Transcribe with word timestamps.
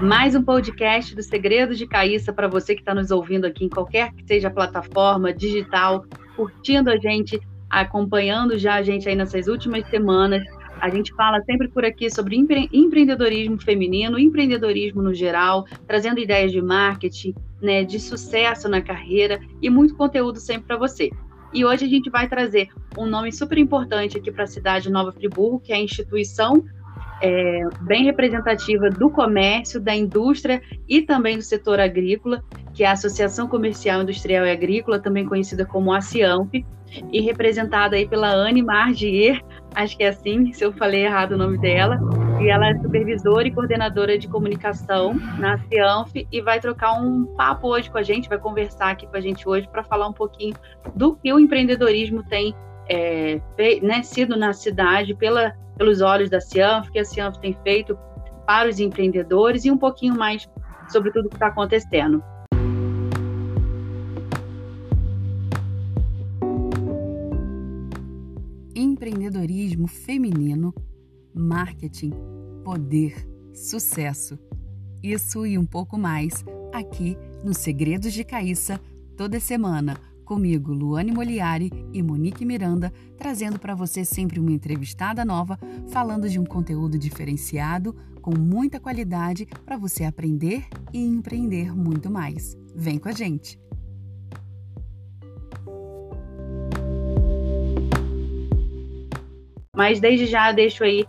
mais 0.00 0.36
um 0.36 0.42
podcast 0.42 1.12
do 1.12 1.22
Segredos 1.24 1.76
de 1.76 1.84
Caíssa 1.84 2.32
para 2.32 2.46
você 2.46 2.74
que 2.74 2.80
está 2.80 2.94
nos 2.94 3.10
ouvindo 3.10 3.46
aqui 3.46 3.64
em 3.64 3.68
qualquer 3.68 4.12
que 4.12 4.24
seja 4.24 4.46
a 4.46 4.50
plataforma 4.50 5.32
digital, 5.32 6.04
curtindo 6.36 6.88
a 6.88 6.96
gente, 6.96 7.40
acompanhando 7.68 8.56
já 8.56 8.74
a 8.74 8.82
gente 8.82 9.08
aí 9.08 9.16
nessas 9.16 9.48
últimas 9.48 9.88
semanas. 9.88 10.44
A 10.80 10.88
gente 10.88 11.12
fala 11.14 11.42
sempre 11.42 11.66
por 11.66 11.84
aqui 11.84 12.08
sobre 12.08 12.36
empre 12.36 12.68
empreendedorismo 12.72 13.60
feminino, 13.60 14.20
empreendedorismo 14.20 15.02
no 15.02 15.12
geral, 15.12 15.66
trazendo 15.84 16.20
ideias 16.20 16.52
de 16.52 16.62
marketing, 16.62 17.34
né, 17.60 17.82
de 17.82 17.98
sucesso 17.98 18.68
na 18.68 18.80
carreira 18.80 19.40
e 19.60 19.68
muito 19.68 19.96
conteúdo 19.96 20.38
sempre 20.38 20.68
para 20.68 20.76
você. 20.76 21.10
E 21.52 21.64
hoje 21.64 21.86
a 21.86 21.88
gente 21.88 22.08
vai 22.08 22.28
trazer 22.28 22.68
um 22.96 23.06
nome 23.06 23.32
super 23.32 23.58
importante 23.58 24.16
aqui 24.16 24.30
para 24.30 24.44
a 24.44 24.46
cidade 24.46 24.84
de 24.84 24.92
Nova 24.92 25.10
Friburgo, 25.10 25.58
que 25.58 25.72
é 25.72 25.76
a 25.76 25.80
instituição 25.80 26.64
é, 27.20 27.62
bem 27.82 28.04
representativa 28.04 28.90
do 28.90 29.10
comércio, 29.10 29.80
da 29.80 29.94
indústria 29.94 30.62
e 30.88 31.02
também 31.02 31.36
do 31.36 31.42
setor 31.42 31.80
agrícola, 31.80 32.42
que 32.74 32.84
é 32.84 32.86
a 32.86 32.92
Associação 32.92 33.48
Comercial 33.48 34.02
Industrial 34.02 34.46
e 34.46 34.50
Agrícola, 34.50 34.98
também 34.98 35.26
conhecida 35.26 35.64
como 35.64 35.92
a 35.92 36.00
CIAMP, 36.00 36.64
e 37.12 37.20
representada 37.20 37.96
aí 37.96 38.08
pela 38.08 38.28
Anne 38.28 38.62
Margier, 38.62 39.42
acho 39.74 39.96
que 39.96 40.02
é 40.02 40.08
assim, 40.08 40.52
se 40.52 40.64
eu 40.64 40.72
falei 40.72 41.04
errado 41.04 41.32
o 41.32 41.36
nome 41.36 41.58
dela, 41.58 41.98
e 42.40 42.48
ela 42.48 42.70
é 42.70 42.78
supervisora 42.78 43.46
e 43.46 43.50
coordenadora 43.50 44.18
de 44.18 44.28
comunicação 44.28 45.14
na 45.38 45.58
CIANF 45.58 46.26
e 46.30 46.40
vai 46.40 46.60
trocar 46.60 46.92
um 46.92 47.26
papo 47.36 47.68
hoje 47.68 47.90
com 47.90 47.98
a 47.98 48.02
gente, 48.02 48.28
vai 48.28 48.38
conversar 48.38 48.90
aqui 48.90 49.06
com 49.06 49.16
a 49.16 49.20
gente 49.20 49.48
hoje 49.48 49.68
para 49.68 49.84
falar 49.84 50.08
um 50.08 50.12
pouquinho 50.12 50.54
do 50.94 51.16
que 51.16 51.32
o 51.32 51.38
empreendedorismo 51.38 52.22
tem 52.22 52.54
é, 52.88 53.40
né, 53.82 54.02
sido 54.02 54.36
na 54.36 54.52
cidade 54.52 55.14
pela 55.14 55.54
pelos 55.78 56.00
olhos 56.00 56.28
da 56.28 56.40
Cianf, 56.40 56.90
que 56.90 56.98
a 56.98 57.04
Cianf 57.04 57.38
tem 57.38 57.56
feito 57.62 57.96
para 58.44 58.68
os 58.68 58.80
empreendedores 58.80 59.64
e 59.64 59.70
um 59.70 59.78
pouquinho 59.78 60.16
mais 60.16 60.46
sobre 60.90 61.12
tudo 61.12 61.28
que 61.28 61.36
está 61.36 61.46
acontecendo. 61.46 62.22
Empreendedorismo 68.74 69.86
feminino, 69.86 70.74
marketing, 71.34 72.12
poder, 72.64 73.14
sucesso. 73.54 74.38
Isso 75.02 75.46
e 75.46 75.56
um 75.56 75.64
pouco 75.64 75.96
mais 75.96 76.44
aqui 76.72 77.16
no 77.44 77.54
Segredos 77.54 78.12
de 78.12 78.24
Caíssa, 78.24 78.80
toda 79.16 79.38
semana 79.38 80.07
Comigo, 80.28 80.74
Luane 80.74 81.10
Moliari 81.10 81.70
e 81.90 82.02
Monique 82.02 82.44
Miranda, 82.44 82.92
trazendo 83.16 83.58
para 83.58 83.74
você 83.74 84.04
sempre 84.04 84.38
uma 84.38 84.52
entrevistada 84.52 85.24
nova, 85.24 85.58
falando 85.88 86.28
de 86.28 86.38
um 86.38 86.44
conteúdo 86.44 86.98
diferenciado, 86.98 87.96
com 88.20 88.36
muita 88.38 88.78
qualidade 88.78 89.46
para 89.64 89.78
você 89.78 90.04
aprender 90.04 90.66
e 90.92 91.02
empreender 91.02 91.74
muito 91.74 92.10
mais. 92.10 92.58
Vem 92.76 92.98
com 92.98 93.08
a 93.08 93.12
gente! 93.12 93.58
Mas 99.74 99.98
desde 99.98 100.26
já 100.26 100.52
deixo 100.52 100.84
aí 100.84 101.06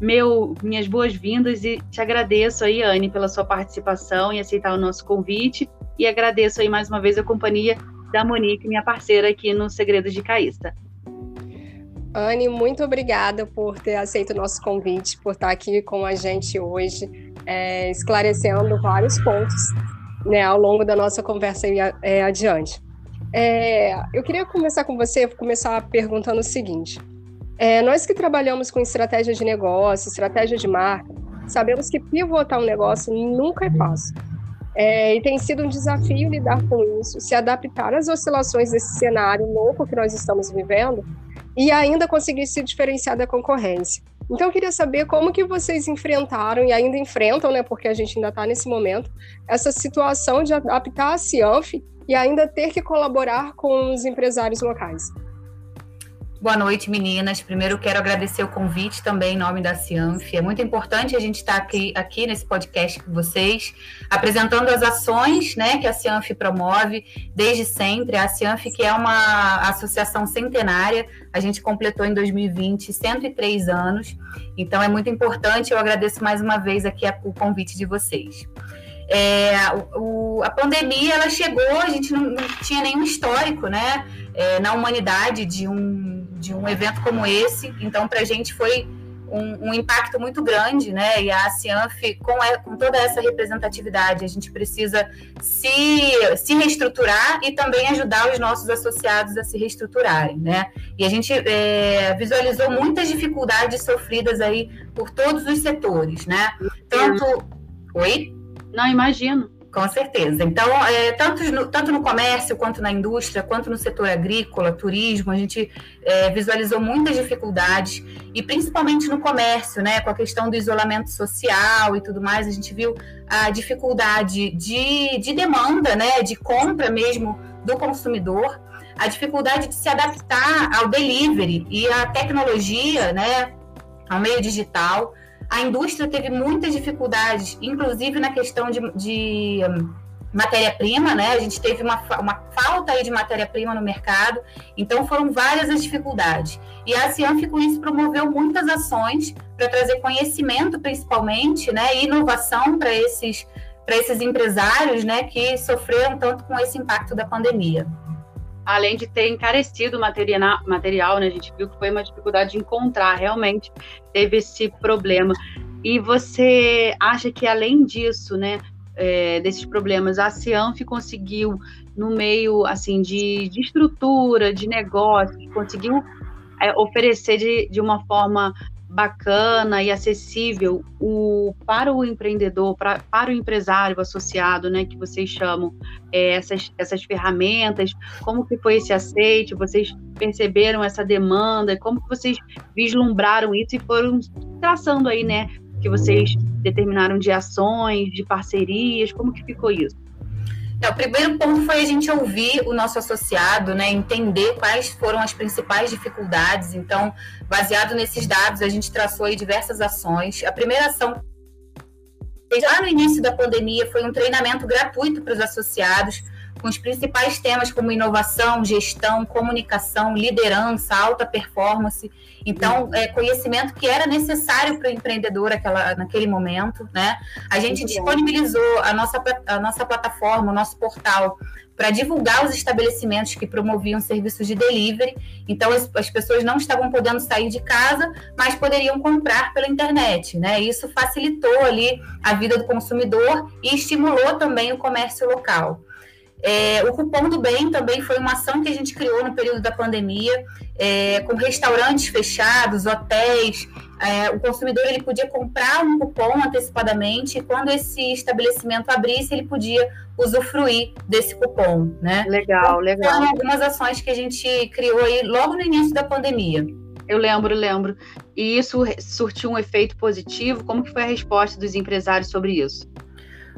meu, 0.00 0.56
minhas 0.60 0.88
boas-vindas 0.88 1.62
e 1.62 1.78
te 1.92 2.00
agradeço 2.00 2.64
aí, 2.64 2.82
Anne, 2.82 3.08
pela 3.08 3.28
sua 3.28 3.44
participação 3.44 4.32
e 4.32 4.40
aceitar 4.40 4.74
o 4.74 4.76
nosso 4.76 5.04
convite. 5.04 5.70
E 5.96 6.04
agradeço 6.04 6.60
aí 6.60 6.68
mais 6.68 6.88
uma 6.88 7.00
vez 7.00 7.16
a 7.16 7.22
companhia 7.22 7.78
da 8.12 8.24
Monique, 8.24 8.68
minha 8.68 8.82
parceira 8.82 9.28
aqui 9.28 9.52
no 9.52 9.68
Segredos 9.68 10.12
de 10.12 10.22
Caísta. 10.22 10.74
Anne, 12.14 12.48
muito 12.48 12.82
obrigada 12.82 13.44
por 13.44 13.78
ter 13.78 13.96
aceito 13.96 14.30
o 14.30 14.36
nosso 14.36 14.62
convite, 14.62 15.18
por 15.18 15.32
estar 15.32 15.50
aqui 15.50 15.82
com 15.82 16.04
a 16.06 16.14
gente 16.14 16.58
hoje, 16.58 17.10
é, 17.44 17.90
esclarecendo 17.90 18.80
vários 18.80 19.22
pontos 19.22 19.74
né, 20.24 20.42
ao 20.42 20.58
longo 20.58 20.84
da 20.84 20.96
nossa 20.96 21.22
conversa 21.22 21.66
aí, 21.66 21.78
é, 22.02 22.22
adiante. 22.22 22.82
É, 23.32 23.94
eu 24.14 24.22
queria 24.22 24.46
começar 24.46 24.84
com 24.84 24.96
você, 24.96 25.26
começar 25.28 25.86
perguntando 25.88 26.40
o 26.40 26.42
seguinte: 26.42 26.98
é, 27.58 27.82
nós 27.82 28.06
que 28.06 28.14
trabalhamos 28.14 28.70
com 28.70 28.80
estratégia 28.80 29.34
de 29.34 29.44
negócio, 29.44 30.08
estratégia 30.08 30.56
de 30.56 30.66
marca, 30.66 31.14
sabemos 31.46 31.90
que 31.90 32.00
pivotar 32.00 32.58
um 32.58 32.64
negócio 32.64 33.12
nunca 33.12 33.66
é 33.66 33.70
fácil. 33.70 34.14
É, 34.76 35.16
e 35.16 35.22
tem 35.22 35.38
sido 35.38 35.64
um 35.64 35.68
desafio 35.68 36.28
lidar 36.28 36.62
com 36.68 37.00
isso, 37.00 37.18
se 37.18 37.34
adaptar 37.34 37.94
às 37.94 38.08
oscilações 38.08 38.72
desse 38.72 38.98
cenário 38.98 39.46
louco 39.46 39.86
que 39.86 39.96
nós 39.96 40.12
estamos 40.12 40.50
vivendo 40.50 41.02
e 41.56 41.70
ainda 41.70 42.06
conseguir 42.06 42.46
se 42.46 42.62
diferenciar 42.62 43.16
da 43.16 43.26
concorrência. 43.26 44.02
Então, 44.30 44.48
eu 44.48 44.52
queria 44.52 44.72
saber 44.72 45.06
como 45.06 45.32
que 45.32 45.44
vocês 45.44 45.88
enfrentaram 45.88 46.64
e 46.64 46.72
ainda 46.72 46.98
enfrentam, 46.98 47.50
né, 47.50 47.62
porque 47.62 47.88
a 47.88 47.94
gente 47.94 48.18
ainda 48.18 48.28
está 48.28 48.44
nesse 48.44 48.68
momento, 48.68 49.10
essa 49.48 49.72
situação 49.72 50.42
de 50.42 50.52
adaptar 50.52 51.14
a 51.14 51.18
Cianf 51.18 51.74
e 52.08 52.14
ainda 52.14 52.46
ter 52.46 52.70
que 52.70 52.82
colaborar 52.82 53.54
com 53.54 53.94
os 53.94 54.04
empresários 54.04 54.60
locais. 54.60 55.04
Boa 56.46 56.56
noite, 56.56 56.88
meninas. 56.88 57.42
Primeiro 57.42 57.76
quero 57.76 57.98
agradecer 57.98 58.40
o 58.44 58.46
convite 58.46 59.02
também 59.02 59.34
em 59.34 59.36
nome 59.36 59.60
da 59.60 59.74
Cianf. 59.74 60.32
É 60.32 60.40
muito 60.40 60.62
importante 60.62 61.16
a 61.16 61.18
gente 61.18 61.38
estar 61.38 61.56
aqui, 61.56 61.92
aqui 61.92 62.24
nesse 62.24 62.46
podcast 62.46 63.02
com 63.02 63.12
vocês, 63.12 63.74
apresentando 64.08 64.68
as 64.68 64.80
ações 64.80 65.56
né, 65.56 65.78
que 65.78 65.88
a 65.88 65.92
Cianf 65.92 66.30
promove 66.38 67.04
desde 67.34 67.64
sempre. 67.64 68.16
A 68.16 68.28
Cianf, 68.28 68.62
que 68.66 68.84
é 68.84 68.92
uma 68.92 69.56
associação 69.70 70.24
centenária, 70.24 71.08
a 71.32 71.40
gente 71.40 71.60
completou 71.60 72.06
em 72.06 72.14
2020 72.14 72.92
103 72.92 73.68
anos. 73.68 74.16
Então 74.56 74.80
é 74.80 74.86
muito 74.86 75.10
importante, 75.10 75.72
eu 75.72 75.78
agradeço 75.80 76.22
mais 76.22 76.40
uma 76.40 76.58
vez 76.58 76.86
aqui 76.86 77.06
o 77.24 77.32
convite 77.32 77.76
de 77.76 77.84
vocês. 77.84 78.46
É, 79.08 79.56
o, 79.96 80.44
a 80.44 80.50
pandemia 80.50 81.14
ela 81.14 81.28
chegou, 81.28 81.80
a 81.80 81.88
gente 81.88 82.12
não, 82.12 82.22
não 82.22 82.48
tinha 82.62 82.82
nenhum 82.82 83.02
histórico 83.02 83.66
né, 83.66 84.06
é, 84.32 84.60
na 84.60 84.74
humanidade 84.74 85.44
de 85.44 85.66
um 85.66 86.15
de 86.36 86.54
um 86.54 86.68
evento 86.68 87.00
como 87.02 87.26
esse. 87.26 87.74
Então, 87.80 88.06
para 88.06 88.20
a 88.20 88.24
gente 88.24 88.54
foi 88.54 88.86
um, 89.28 89.68
um, 89.68 89.74
impacto 89.74 90.20
muito 90.20 90.42
grande, 90.42 90.92
né? 90.92 91.22
E 91.22 91.30
a 91.30 91.50
Cianf, 91.50 92.00
com, 92.22 92.34
com, 92.62 92.76
toda 92.76 92.96
essa 92.96 93.20
representatividade, 93.20 94.24
a 94.24 94.28
gente 94.28 94.50
precisa 94.50 95.10
se, 95.40 95.68
se 96.36 96.54
reestruturar 96.54 97.40
e 97.42 97.52
também 97.52 97.88
ajudar 97.88 98.32
os 98.32 98.38
nossos 98.38 98.68
associados 98.68 99.36
a 99.36 99.44
se 99.44 99.58
reestruturarem, 99.58 100.38
né? 100.38 100.66
E 100.98 101.04
a 101.04 101.08
gente 101.08 101.32
é, 101.32 102.14
visualizou 102.14 102.70
muitas 102.70 103.08
dificuldades 103.08 103.82
sofridas 103.82 104.40
aí 104.40 104.70
por 104.94 105.10
todos 105.10 105.46
os 105.46 105.58
setores, 105.58 106.26
né? 106.26 106.52
Tanto. 106.88 107.24
Oi? 107.94 108.32
Não, 108.72 108.86
imagino. 108.86 109.55
Com 109.76 109.86
certeza. 109.90 110.42
Então, 110.42 110.66
é, 110.86 111.12
tanto, 111.12 111.44
no, 111.52 111.66
tanto 111.66 111.92
no 111.92 112.00
comércio, 112.00 112.56
quanto 112.56 112.80
na 112.80 112.90
indústria, 112.90 113.42
quanto 113.42 113.68
no 113.68 113.76
setor 113.76 114.08
agrícola, 114.08 114.72
turismo, 114.72 115.30
a 115.30 115.36
gente 115.36 115.70
é, 116.02 116.30
visualizou 116.30 116.80
muitas 116.80 117.14
dificuldades, 117.14 118.02
e 118.34 118.42
principalmente 118.42 119.06
no 119.06 119.20
comércio, 119.20 119.82
né, 119.82 120.00
com 120.00 120.08
a 120.08 120.14
questão 120.14 120.48
do 120.48 120.56
isolamento 120.56 121.10
social 121.10 121.94
e 121.94 122.00
tudo 122.00 122.22
mais, 122.22 122.46
a 122.46 122.50
gente 122.50 122.72
viu 122.72 122.94
a 123.28 123.50
dificuldade 123.50 124.48
de, 124.52 125.18
de 125.18 125.34
demanda, 125.34 125.94
né, 125.94 126.22
de 126.22 126.36
compra 126.36 126.90
mesmo 126.90 127.38
do 127.62 127.76
consumidor, 127.76 128.58
a 128.98 129.06
dificuldade 129.08 129.68
de 129.68 129.74
se 129.74 129.90
adaptar 129.90 130.74
ao 130.74 130.88
delivery 130.88 131.66
e 131.68 131.86
à 131.88 132.06
tecnologia, 132.06 133.12
né, 133.12 133.52
ao 134.08 134.20
meio 134.20 134.40
digital. 134.40 135.12
A 135.48 135.60
indústria 135.60 136.08
teve 136.08 136.30
muitas 136.30 136.72
dificuldades, 136.72 137.56
inclusive 137.62 138.18
na 138.18 138.32
questão 138.32 138.70
de, 138.70 138.80
de 138.92 139.60
hum, 139.68 139.94
matéria-prima, 140.32 141.14
né? 141.14 141.32
A 141.32 141.38
gente 141.38 141.60
teve 141.60 141.82
uma, 141.82 142.02
uma 142.18 142.42
falta 142.50 142.92
aí 142.92 143.02
de 143.02 143.10
matéria-prima 143.10 143.74
no 143.74 143.80
mercado, 143.80 144.40
então 144.76 145.06
foram 145.06 145.32
várias 145.32 145.70
as 145.70 145.82
dificuldades. 145.82 146.60
E 146.84 146.94
a 146.94 147.10
Cianf, 147.10 147.46
com 147.48 147.58
isso, 147.58 147.80
promoveu 147.80 148.30
muitas 148.30 148.68
ações 148.68 149.34
para 149.56 149.68
trazer 149.68 150.00
conhecimento, 150.00 150.80
principalmente, 150.80 151.72
né? 151.72 151.96
E 151.96 152.04
inovação 152.04 152.78
para 152.78 152.92
esses, 152.92 153.46
esses 153.86 154.20
empresários, 154.20 155.04
né? 155.04 155.24
Que 155.24 155.56
sofreram 155.56 156.18
tanto 156.18 156.44
com 156.44 156.58
esse 156.58 156.76
impacto 156.76 157.14
da 157.14 157.24
pandemia 157.24 157.86
além 158.66 158.96
de 158.96 159.06
ter 159.06 159.28
encarecido 159.28 159.96
o 159.96 160.00
material, 160.00 160.58
material, 160.66 161.20
né? 161.20 161.28
A 161.28 161.30
gente 161.30 161.54
viu 161.56 161.68
que 161.68 161.78
foi 161.78 161.90
uma 161.90 162.02
dificuldade 162.02 162.50
de 162.50 162.58
encontrar, 162.58 163.14
realmente 163.14 163.72
teve 164.12 164.38
esse 164.38 164.68
problema. 164.68 165.32
E 165.84 166.00
você 166.00 166.94
acha 167.00 167.30
que 167.30 167.46
além 167.46 167.84
disso, 167.84 168.36
né, 168.36 168.58
é, 168.96 169.40
desses 169.40 169.64
problemas, 169.64 170.18
a 170.18 170.30
Cianf 170.30 170.80
conseguiu, 170.84 171.60
no 171.96 172.10
meio, 172.10 172.66
assim, 172.66 173.00
de, 173.00 173.48
de 173.48 173.60
estrutura, 173.60 174.52
de 174.52 174.66
negócio, 174.66 175.38
conseguiu 175.52 176.02
é, 176.60 176.72
oferecer 176.76 177.36
de, 177.36 177.68
de 177.68 177.80
uma 177.80 178.04
forma 178.06 178.52
bacana 178.96 179.82
e 179.82 179.90
acessível 179.90 180.82
o, 180.98 181.54
para 181.66 181.92
o 181.92 182.02
empreendedor, 182.02 182.74
para, 182.74 183.00
para 183.10 183.28
o 183.28 183.32
empresário 183.32 184.00
associado, 184.00 184.70
né, 184.70 184.86
que 184.86 184.96
vocês 184.96 185.28
chamam, 185.28 185.74
é, 186.10 186.30
essas, 186.30 186.72
essas 186.78 187.04
ferramentas, 187.04 187.92
como 188.22 188.46
que 188.46 188.56
foi 188.56 188.76
esse 188.76 188.94
aceite, 188.94 189.54
vocês 189.54 189.94
perceberam 190.18 190.82
essa 190.82 191.04
demanda, 191.04 191.78
como 191.78 192.00
que 192.00 192.08
vocês 192.08 192.38
vislumbraram 192.74 193.54
isso 193.54 193.76
e 193.76 193.78
foram 193.78 194.18
traçando 194.62 195.10
aí, 195.10 195.22
né, 195.22 195.50
que 195.82 195.90
vocês 195.90 196.34
determinaram 196.62 197.18
de 197.18 197.30
ações, 197.30 198.10
de 198.10 198.24
parcerias? 198.24 199.12
Como 199.12 199.30
que 199.30 199.44
ficou 199.44 199.70
isso? 199.70 200.05
É, 200.80 200.88
o 200.90 200.94
primeiro 200.94 201.38
ponto 201.38 201.62
foi 201.64 201.80
a 201.80 201.84
gente 201.84 202.10
ouvir 202.10 202.60
o 202.66 202.74
nosso 202.74 202.98
associado, 202.98 203.74
né, 203.74 203.90
entender 203.90 204.54
quais 204.58 204.90
foram 204.90 205.18
as 205.18 205.32
principais 205.32 205.90
dificuldades. 205.90 206.74
Então, 206.74 207.14
baseado 207.48 207.94
nesses 207.94 208.26
dados, 208.26 208.60
a 208.60 208.68
gente 208.68 208.92
traçou 208.92 209.34
diversas 209.34 209.80
ações. 209.80 210.44
A 210.44 210.52
primeira 210.52 210.86
ação, 210.86 211.22
já 212.60 212.80
no 212.80 212.88
início 212.88 213.22
da 213.22 213.32
pandemia, 213.32 213.90
foi 213.90 214.04
um 214.04 214.12
treinamento 214.12 214.66
gratuito 214.66 215.22
para 215.22 215.32
os 215.32 215.40
associados 215.40 216.22
com 216.60 216.68
os 216.68 216.78
principais 216.78 217.38
temas 217.38 217.70
como 217.70 217.92
inovação, 217.92 218.64
gestão, 218.64 219.24
comunicação, 219.24 220.14
liderança, 220.14 220.94
alta 220.94 221.26
performance. 221.26 222.10
Então, 222.44 222.88
é 222.94 223.08
conhecimento 223.08 223.74
que 223.74 223.86
era 223.86 224.06
necessário 224.06 224.78
para 224.78 224.88
o 224.88 224.92
empreendedor 224.92 225.52
aquela, 225.52 225.94
naquele 225.96 226.26
momento, 226.26 226.88
né? 226.94 227.18
A 227.50 227.58
gente 227.58 227.80
Muito 227.80 227.88
disponibilizou 227.88 228.80
a 228.82 228.92
nossa, 228.92 229.22
a 229.46 229.58
nossa 229.58 229.84
plataforma, 229.84 230.52
o 230.52 230.54
nosso 230.54 230.76
portal, 230.76 231.38
para 231.76 231.90
divulgar 231.90 232.44
os 232.46 232.54
estabelecimentos 232.54 233.34
que 233.34 233.46
promoviam 233.46 234.00
serviços 234.00 234.46
de 234.46 234.54
delivery. 234.54 235.14
Então, 235.46 235.70
as, 235.70 235.90
as, 235.94 236.08
pessoas 236.08 236.42
não 236.42 236.56
estavam 236.56 236.90
podendo 236.90 237.20
sair 237.20 237.48
de 237.48 237.60
casa, 237.60 238.12
mas 238.36 238.54
poderiam 238.54 238.98
comprar 238.98 239.52
pela 239.52 239.68
internet, 239.68 240.38
né? 240.38 240.58
Isso 240.58 240.88
facilitou 240.88 241.60
ali 241.60 242.00
a 242.22 242.32
vida 242.34 242.56
do 242.56 242.64
consumidor 242.64 243.52
e 243.62 243.74
estimulou 243.74 244.38
também 244.38 244.72
o 244.72 244.78
comércio 244.78 245.28
local. 245.28 245.82
É, 246.42 246.84
o 246.84 246.92
cupom 246.92 247.28
do 247.28 247.40
bem 247.40 247.70
também 247.70 248.00
foi 248.02 248.18
uma 248.18 248.32
ação 248.32 248.62
que 248.62 248.68
a 248.68 248.72
gente 248.72 248.94
criou 248.94 249.24
no 249.24 249.34
período 249.34 249.60
da 249.60 249.72
pandemia, 249.72 250.44
é, 250.78 251.20
com 251.20 251.34
restaurantes 251.34 252.08
fechados, 252.08 252.86
hotéis. 252.86 253.68
É, 254.00 254.30
o 254.30 254.38
consumidor 254.38 254.84
ele 254.86 255.02
podia 255.02 255.26
comprar 255.26 255.82
um 255.82 255.98
cupom 255.98 256.34
antecipadamente 256.44 257.38
e 257.38 257.42
quando 257.42 257.70
esse 257.70 258.12
estabelecimento 258.12 258.90
abrisse, 258.90 259.32
ele 259.32 259.44
podia 259.44 259.90
usufruir 260.18 260.92
desse 261.08 261.34
cupom, 261.34 261.90
né? 262.02 262.24
Legal, 262.28 262.62
então, 262.64 262.78
legal. 262.80 263.12
Foram 263.12 263.28
algumas 263.28 263.60
ações 263.60 264.00
que 264.00 264.10
a 264.10 264.14
gente 264.14 264.68
criou 264.68 265.00
aí 265.00 265.22
logo 265.22 265.54
no 265.54 265.62
início 265.62 265.94
da 265.94 266.04
pandemia. 266.04 266.66
Eu 267.08 267.18
lembro, 267.18 267.54
lembro. 267.54 267.96
E 268.36 268.58
isso 268.58 268.84
surtiu 268.98 269.50
um 269.50 269.58
efeito 269.58 269.96
positivo? 269.96 270.64
Como 270.64 270.82
que 270.82 270.92
foi 270.92 271.02
a 271.02 271.06
resposta 271.06 271.58
dos 271.58 271.74
empresários 271.74 272.30
sobre 272.30 272.60
isso? 272.60 272.86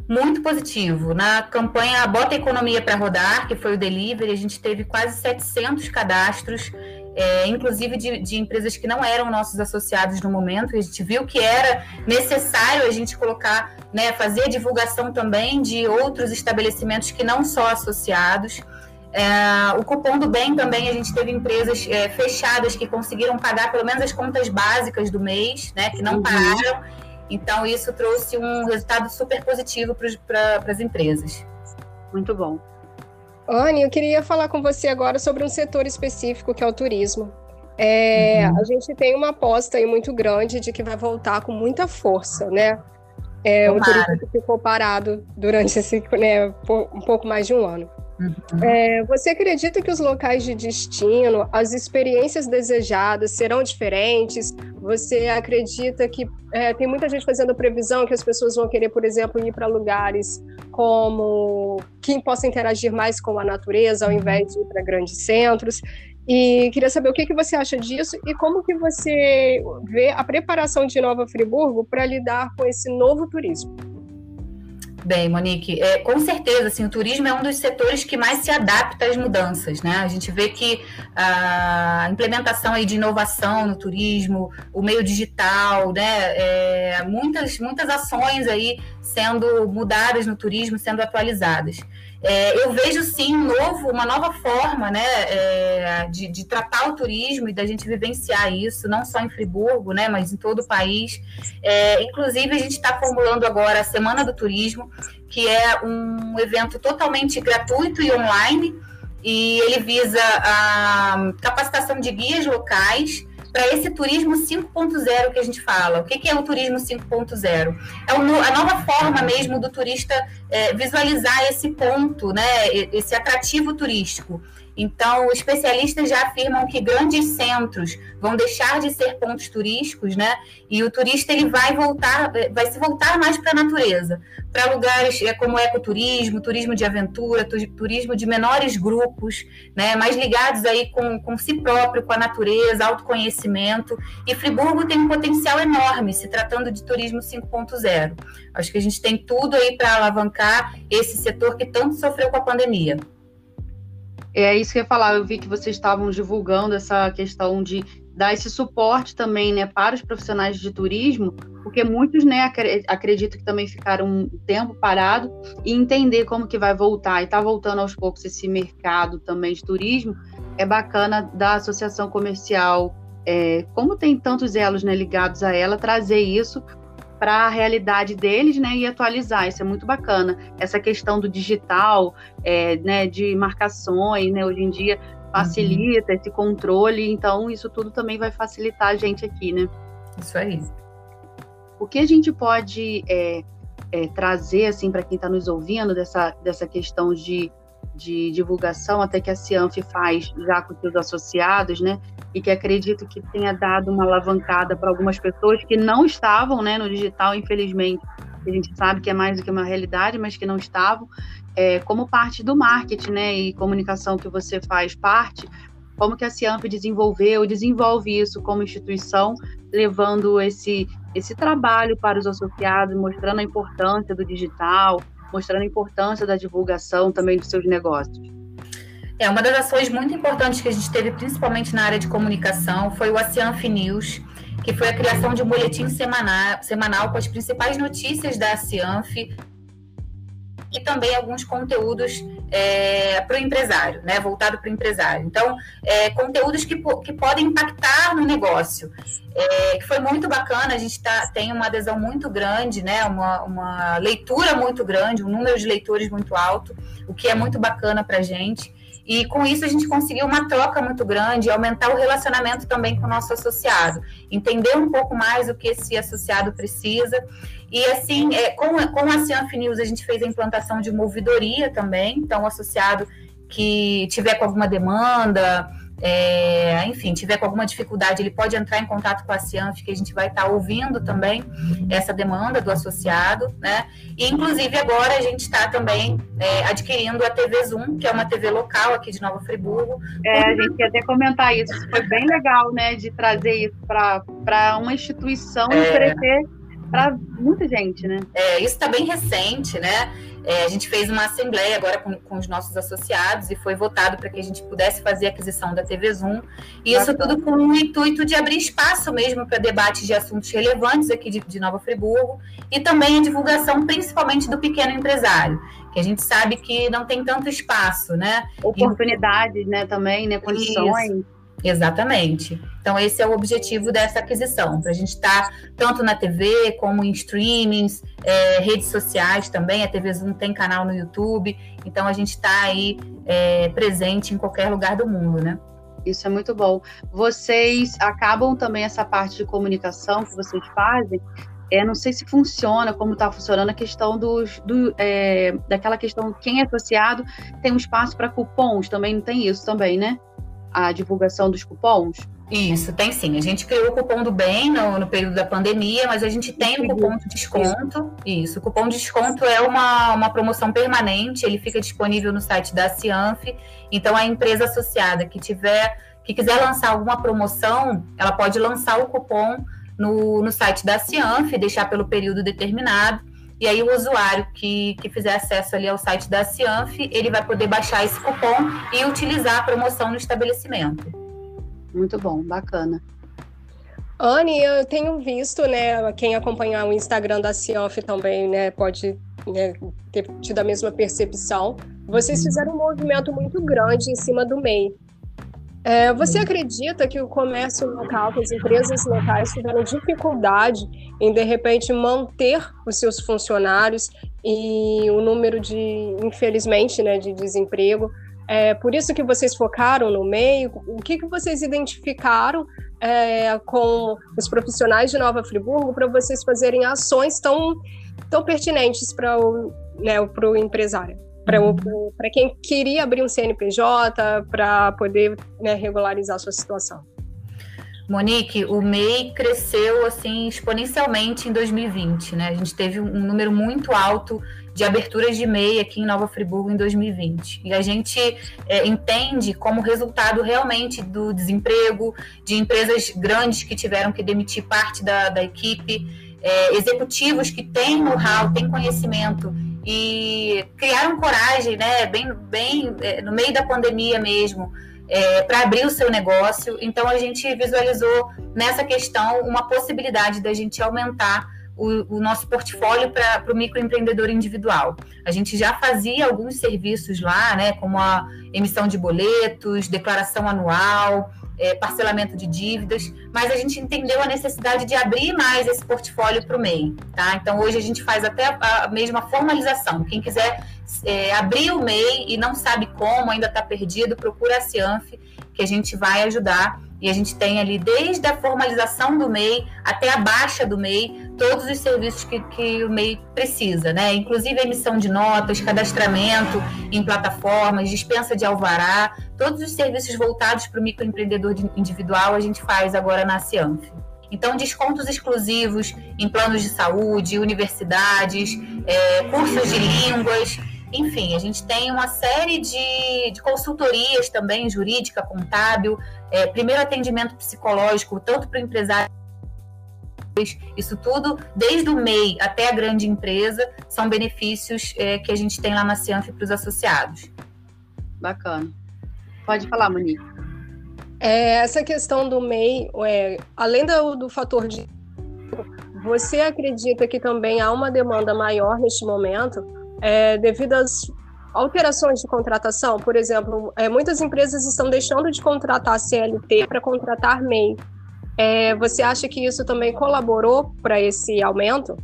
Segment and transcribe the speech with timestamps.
[0.08, 1.12] Muito positivo.
[1.12, 5.20] Na campanha Bota a Economia para Rodar, que foi o delivery, a gente teve quase
[5.20, 6.72] 700 cadastros,
[7.14, 10.74] é, inclusive de, de, empresas que não eram nossos associados no momento.
[10.74, 16.32] A gente viu que era necessário a gente colocar, né, fazer divulgação também de outros
[16.32, 18.62] estabelecimentos que não só associados.
[19.12, 23.72] É, o cupom do bem também, a gente teve empresas é, fechadas que conseguiram pagar
[23.72, 26.22] pelo menos as contas básicas do mês, né, que não uhum.
[26.22, 26.82] pararam
[27.30, 29.94] então, isso trouxe um resultado super positivo
[30.26, 31.44] para as empresas.
[32.12, 32.58] Muito bom.
[33.46, 37.32] Anne, eu queria falar com você agora sobre um setor específico que é o turismo.
[37.78, 38.58] É, uhum.
[38.58, 42.50] A gente tem uma aposta aí muito grande de que vai voltar com muita força,
[42.50, 42.78] né?
[43.44, 47.88] É, o turismo que ficou parado durante esse, né, um pouco mais de um ano.
[48.20, 48.34] Uhum.
[48.62, 54.54] É, você acredita que os locais de destino, as experiências desejadas serão diferentes?
[54.80, 59.04] Você acredita que é, tem muita gente fazendo previsão que as pessoas vão querer, por
[59.04, 60.42] exemplo, ir para lugares
[60.72, 65.80] como quem possa interagir mais com a natureza ao invés de ir para grandes centros?
[66.26, 70.22] E queria saber o que, que você acha disso e como que você vê a
[70.22, 73.97] preparação de Nova Friburgo para lidar com esse novo turismo.
[75.08, 78.50] Bem, Monique, é, com certeza, assim, o turismo é um dos setores que mais se
[78.50, 79.96] adapta às mudanças, né?
[80.04, 80.84] A gente vê que
[81.16, 86.36] a implementação aí de inovação no turismo, o meio digital, né?
[86.36, 91.78] É, muitas, muitas ações aí sendo mudadas no turismo, sendo atualizadas.
[92.22, 96.96] É, eu vejo sim um novo, uma nova forma né, é, de, de, tratar o
[96.96, 100.66] turismo e da gente vivenciar isso, não só em Friburgo, né, mas em todo o
[100.66, 101.20] país.
[101.62, 104.90] É, inclusive, a gente está formulando agora a Semana do Turismo,
[105.28, 108.74] que é um evento totalmente gratuito e online,
[109.22, 113.26] e ele visa a capacitação de guias locais
[113.58, 115.98] para esse turismo 5.0 que a gente fala.
[115.98, 117.76] O que, que é o turismo 5.0?
[118.06, 120.14] É a nova forma mesmo do turista
[120.48, 124.40] é, visualizar esse ponto, né, esse atrativo turístico.
[124.78, 130.36] Então, especialistas já afirmam que grandes centros vão deixar de ser pontos turísticos, né?
[130.70, 134.20] E o turista ele vai voltar, vai se voltar mais para a natureza,
[134.52, 137.44] para lugares é, como ecoturismo, turismo de aventura,
[137.76, 139.96] turismo de menores grupos, né?
[139.96, 143.98] Mais ligados aí com, com si próprio, com a natureza, autoconhecimento.
[144.28, 148.12] E Friburgo tem um potencial enorme, se tratando de turismo 5.0.
[148.54, 152.36] Acho que a gente tem tudo aí para alavancar esse setor que tanto sofreu com
[152.36, 152.96] a pandemia.
[154.40, 155.14] É isso que eu ia falar.
[155.14, 159.94] Eu vi que vocês estavam divulgando essa questão de dar esse suporte também, né, para
[159.94, 162.52] os profissionais de turismo, porque muitos, né,
[162.88, 165.30] acredito que também ficaram um tempo parado
[165.64, 169.62] e entender como que vai voltar e tá voltando aos poucos esse mercado também de
[169.62, 170.16] turismo.
[170.56, 172.94] É bacana da associação comercial,
[173.26, 176.62] é, como tem tantos elos né, ligados a ela, trazer isso
[177.18, 179.48] para a realidade deles, né, e atualizar.
[179.48, 180.38] Isso é muito bacana.
[180.58, 184.98] Essa questão do digital, é, né, de marcações, né, hoje em dia
[185.32, 186.18] facilita uhum.
[186.18, 187.10] esse controle.
[187.10, 189.68] Então, isso tudo também vai facilitar a gente aqui, né?
[190.18, 190.60] Isso aí.
[191.78, 193.42] O que a gente pode é,
[193.92, 197.52] é, trazer assim para quem está nos ouvindo dessa, dessa questão de
[197.94, 202.00] de divulgação até que a Cianf faz já com seus associados, né?
[202.32, 206.78] E que acredito que tenha dado uma alavancada para algumas pessoas que não estavam, né,
[206.78, 208.00] no digital, infelizmente.
[208.46, 211.08] A gente sabe que é mais do que uma realidade, mas que não estavam,
[211.56, 215.46] é, como parte do marketing, né, e comunicação que você faz parte.
[215.98, 219.34] como que a Cianf desenvolveu, desenvolve isso como instituição,
[219.72, 226.26] levando esse, esse trabalho para os associados, mostrando a importância do digital, mostrando a importância
[226.26, 228.18] da divulgação também dos seus negócios.
[229.18, 232.92] É, uma das ações muito importantes que a gente teve, principalmente na área de comunicação,
[232.92, 234.20] foi o Acianf News,
[234.62, 239.16] que foi a criação de um boletim semanal, semanal com as principais notícias da Cianf
[239.16, 245.26] e também alguns conteúdos é, para o empresário, né, voltado para o empresário.
[245.26, 248.90] Então, é, conteúdos que, que podem impactar no negócio,
[249.34, 253.42] é, que foi muito bacana, a gente tá, tem uma adesão muito grande, né, uma,
[253.42, 256.76] uma leitura muito grande, um número de leitores muito alto,
[257.06, 258.74] o que é muito bacana para a gente.
[259.08, 263.06] E com isso a gente conseguiu uma troca muito grande, aumentar o relacionamento também com
[263.06, 267.16] o nosso associado, entender um pouco mais o que esse associado precisa.
[267.72, 271.04] E assim, é, com, com a Cianf News a gente fez a implantação de uma
[271.04, 273.08] ouvidoria também, então o associado
[273.48, 278.86] que tiver com alguma demanda, é, enfim, tiver com alguma dificuldade, ele pode entrar em
[278.86, 281.44] contato com a Cianf, que a gente vai estar tá ouvindo também
[281.90, 283.86] essa demanda do associado, né?
[284.16, 288.24] E, inclusive, agora a gente está também é, adquirindo a TV Zoom, que é uma
[288.24, 290.00] TV local aqui de Nova Friburgo.
[290.24, 294.78] É, a gente ia até comentar isso, foi bem legal, né, de trazer isso para
[294.78, 295.80] uma instituição e é.
[295.80, 296.58] oferecer
[296.90, 298.20] para muita gente, né?
[298.34, 300.10] É, isso está bem recente, né?
[300.48, 304.16] É, a gente fez uma assembleia agora com, com os nossos associados e foi votado
[304.16, 306.40] para que a gente pudesse fazer a aquisição da TV Zoom.
[306.82, 311.10] E isso tudo com o intuito de abrir espaço mesmo para debates de assuntos relevantes
[311.10, 312.40] aqui de, de Nova Friburgo
[312.72, 315.60] e também a divulgação, principalmente do pequeno empresário,
[315.92, 318.48] que a gente sabe que não tem tanto espaço, né?
[318.62, 321.10] Oportunidades, e, né, também, né, condições.
[321.10, 321.37] Isso.
[321.62, 322.60] Exatamente.
[322.80, 326.72] Então, esse é o objetivo dessa aquisição, para a gente estar tá tanto na TV
[326.72, 329.82] como em streamings, é, redes sociais também.
[329.82, 334.38] A TV Zoom tem canal no YouTube, então a gente está aí é, presente em
[334.38, 335.58] qualquer lugar do mundo, né?
[336.06, 336.80] Isso é muito bom.
[337.12, 341.20] Vocês acabam também essa parte de comunicação que vocês fazem.
[341.70, 346.32] É, não sei se funciona, como está funcionando a questão dos, do, é, daquela questão
[346.32, 347.24] quem é associado
[347.60, 350.18] tem um espaço para cupons, também não tem isso também, né?
[350.72, 352.18] A divulgação dos cupons?
[352.50, 353.36] Isso, tem sim.
[353.36, 356.52] A gente criou o cupom do bem no, no período da pandemia, mas a gente
[356.52, 358.10] tem o cupom de desconto.
[358.24, 362.74] Isso, o cupom de desconto é uma, uma promoção permanente, ele fica disponível no site
[362.74, 363.44] da Cianf.
[363.92, 369.06] Então, a empresa associada que tiver, que quiser lançar alguma promoção, ela pode lançar o
[369.06, 369.62] cupom
[369.98, 373.20] no, no site da Cianf, deixar pelo período determinado.
[373.60, 377.44] E aí o usuário que, que fizer acesso ali ao site da Cianf, ele vai
[377.44, 378.56] poder baixar esse cupom
[378.92, 381.06] e utilizar a promoção no estabelecimento.
[381.92, 383.02] Muito bom, bacana.
[384.20, 389.74] Anne, eu tenho visto, né, quem acompanhar o Instagram da Cianf também, né, pode né,
[390.10, 391.76] ter tido a mesma percepção.
[392.06, 394.94] Vocês fizeram um movimento muito grande em cima do MEI.
[395.88, 400.86] É, você acredita que o comércio local, que as empresas locais tiveram dificuldade
[401.18, 404.10] em, de repente, manter os seus funcionários
[404.44, 408.10] e o número de, infelizmente, né, de desemprego?
[408.46, 410.70] É por isso que vocês focaram no meio?
[410.86, 412.66] O que, que vocês identificaram
[413.00, 417.74] é, com os profissionais de Nova Friburgo para vocês fazerem ações tão,
[418.28, 421.27] tão pertinentes para o, né, o empresário?
[421.48, 422.10] Para uhum.
[422.30, 427.02] quem queria abrir um CNPJ para poder né, regularizar a sua situação.
[428.08, 432.48] Monique, o MEI cresceu assim exponencialmente em 2020, né?
[432.48, 434.42] A gente teve um número muito alto
[434.74, 437.62] de aberturas de MEI aqui em Nova Friburgo em 2020.
[437.64, 438.18] E a gente
[438.66, 442.14] é, entende como resultado realmente do desemprego,
[442.44, 446.06] de empresas grandes que tiveram que demitir parte da, da equipe,
[446.40, 449.52] é, executivos que têm know-how, têm conhecimento
[449.90, 454.70] e criaram coragem, né, bem, bem é, no meio da pandemia mesmo,
[455.08, 456.76] é, para abrir o seu negócio.
[456.82, 463.10] Então a gente visualizou nessa questão uma possibilidade da gente aumentar o, o nosso portfólio
[463.10, 464.96] para o microempreendedor individual.
[465.24, 471.32] A gente já fazia alguns serviços lá, né, como a emissão de boletos, declaração anual,
[471.58, 476.44] é, parcelamento de dívidas, mas a gente entendeu a necessidade de abrir mais esse portfólio
[476.44, 477.34] para o MEI, tá?
[477.34, 480.04] Então hoje a gente faz até a mesma formalização.
[480.04, 480.64] Quem quiser
[481.04, 485.12] é, abrir o MEI e não sabe como, ainda está perdido, procura a Cianf,
[485.52, 486.80] que a gente vai ajudar.
[487.00, 491.30] E a gente tem ali, desde a formalização do MEI até a baixa do MEI,
[491.38, 494.14] todos os serviços que, que o MEI precisa, né?
[494.14, 500.80] Inclusive emissão de notas, cadastramento em plataformas, dispensa de alvará, todos os serviços voltados para
[500.80, 503.80] o microempreendedor individual a gente faz agora na Cianf.
[504.30, 510.58] Então, descontos exclusivos em planos de saúde, universidades, é, cursos de línguas,
[510.92, 515.98] Enfim, a gente tem uma série de, de consultorias também, jurídica, contábil,
[516.30, 519.08] é, primeiro atendimento psicológico, tanto para o empresário
[520.76, 525.60] isso tudo, desde o MEI até a grande empresa, são benefícios é, que a gente
[525.60, 527.28] tem lá na Cianf para os associados.
[528.20, 528.70] Bacana.
[529.44, 530.22] Pode falar, Monique.
[531.20, 534.88] É, essa questão do MEI, é, além do, do fator de.
[536.04, 539.60] Você acredita que também há uma demanda maior neste momento,
[540.00, 541.10] é, devido às
[541.54, 542.98] alterações de contratação?
[542.98, 547.76] Por exemplo, é, muitas empresas estão deixando de contratar CLT para contratar MEI.
[548.36, 551.96] É, você acha que isso também colaborou para esse aumento?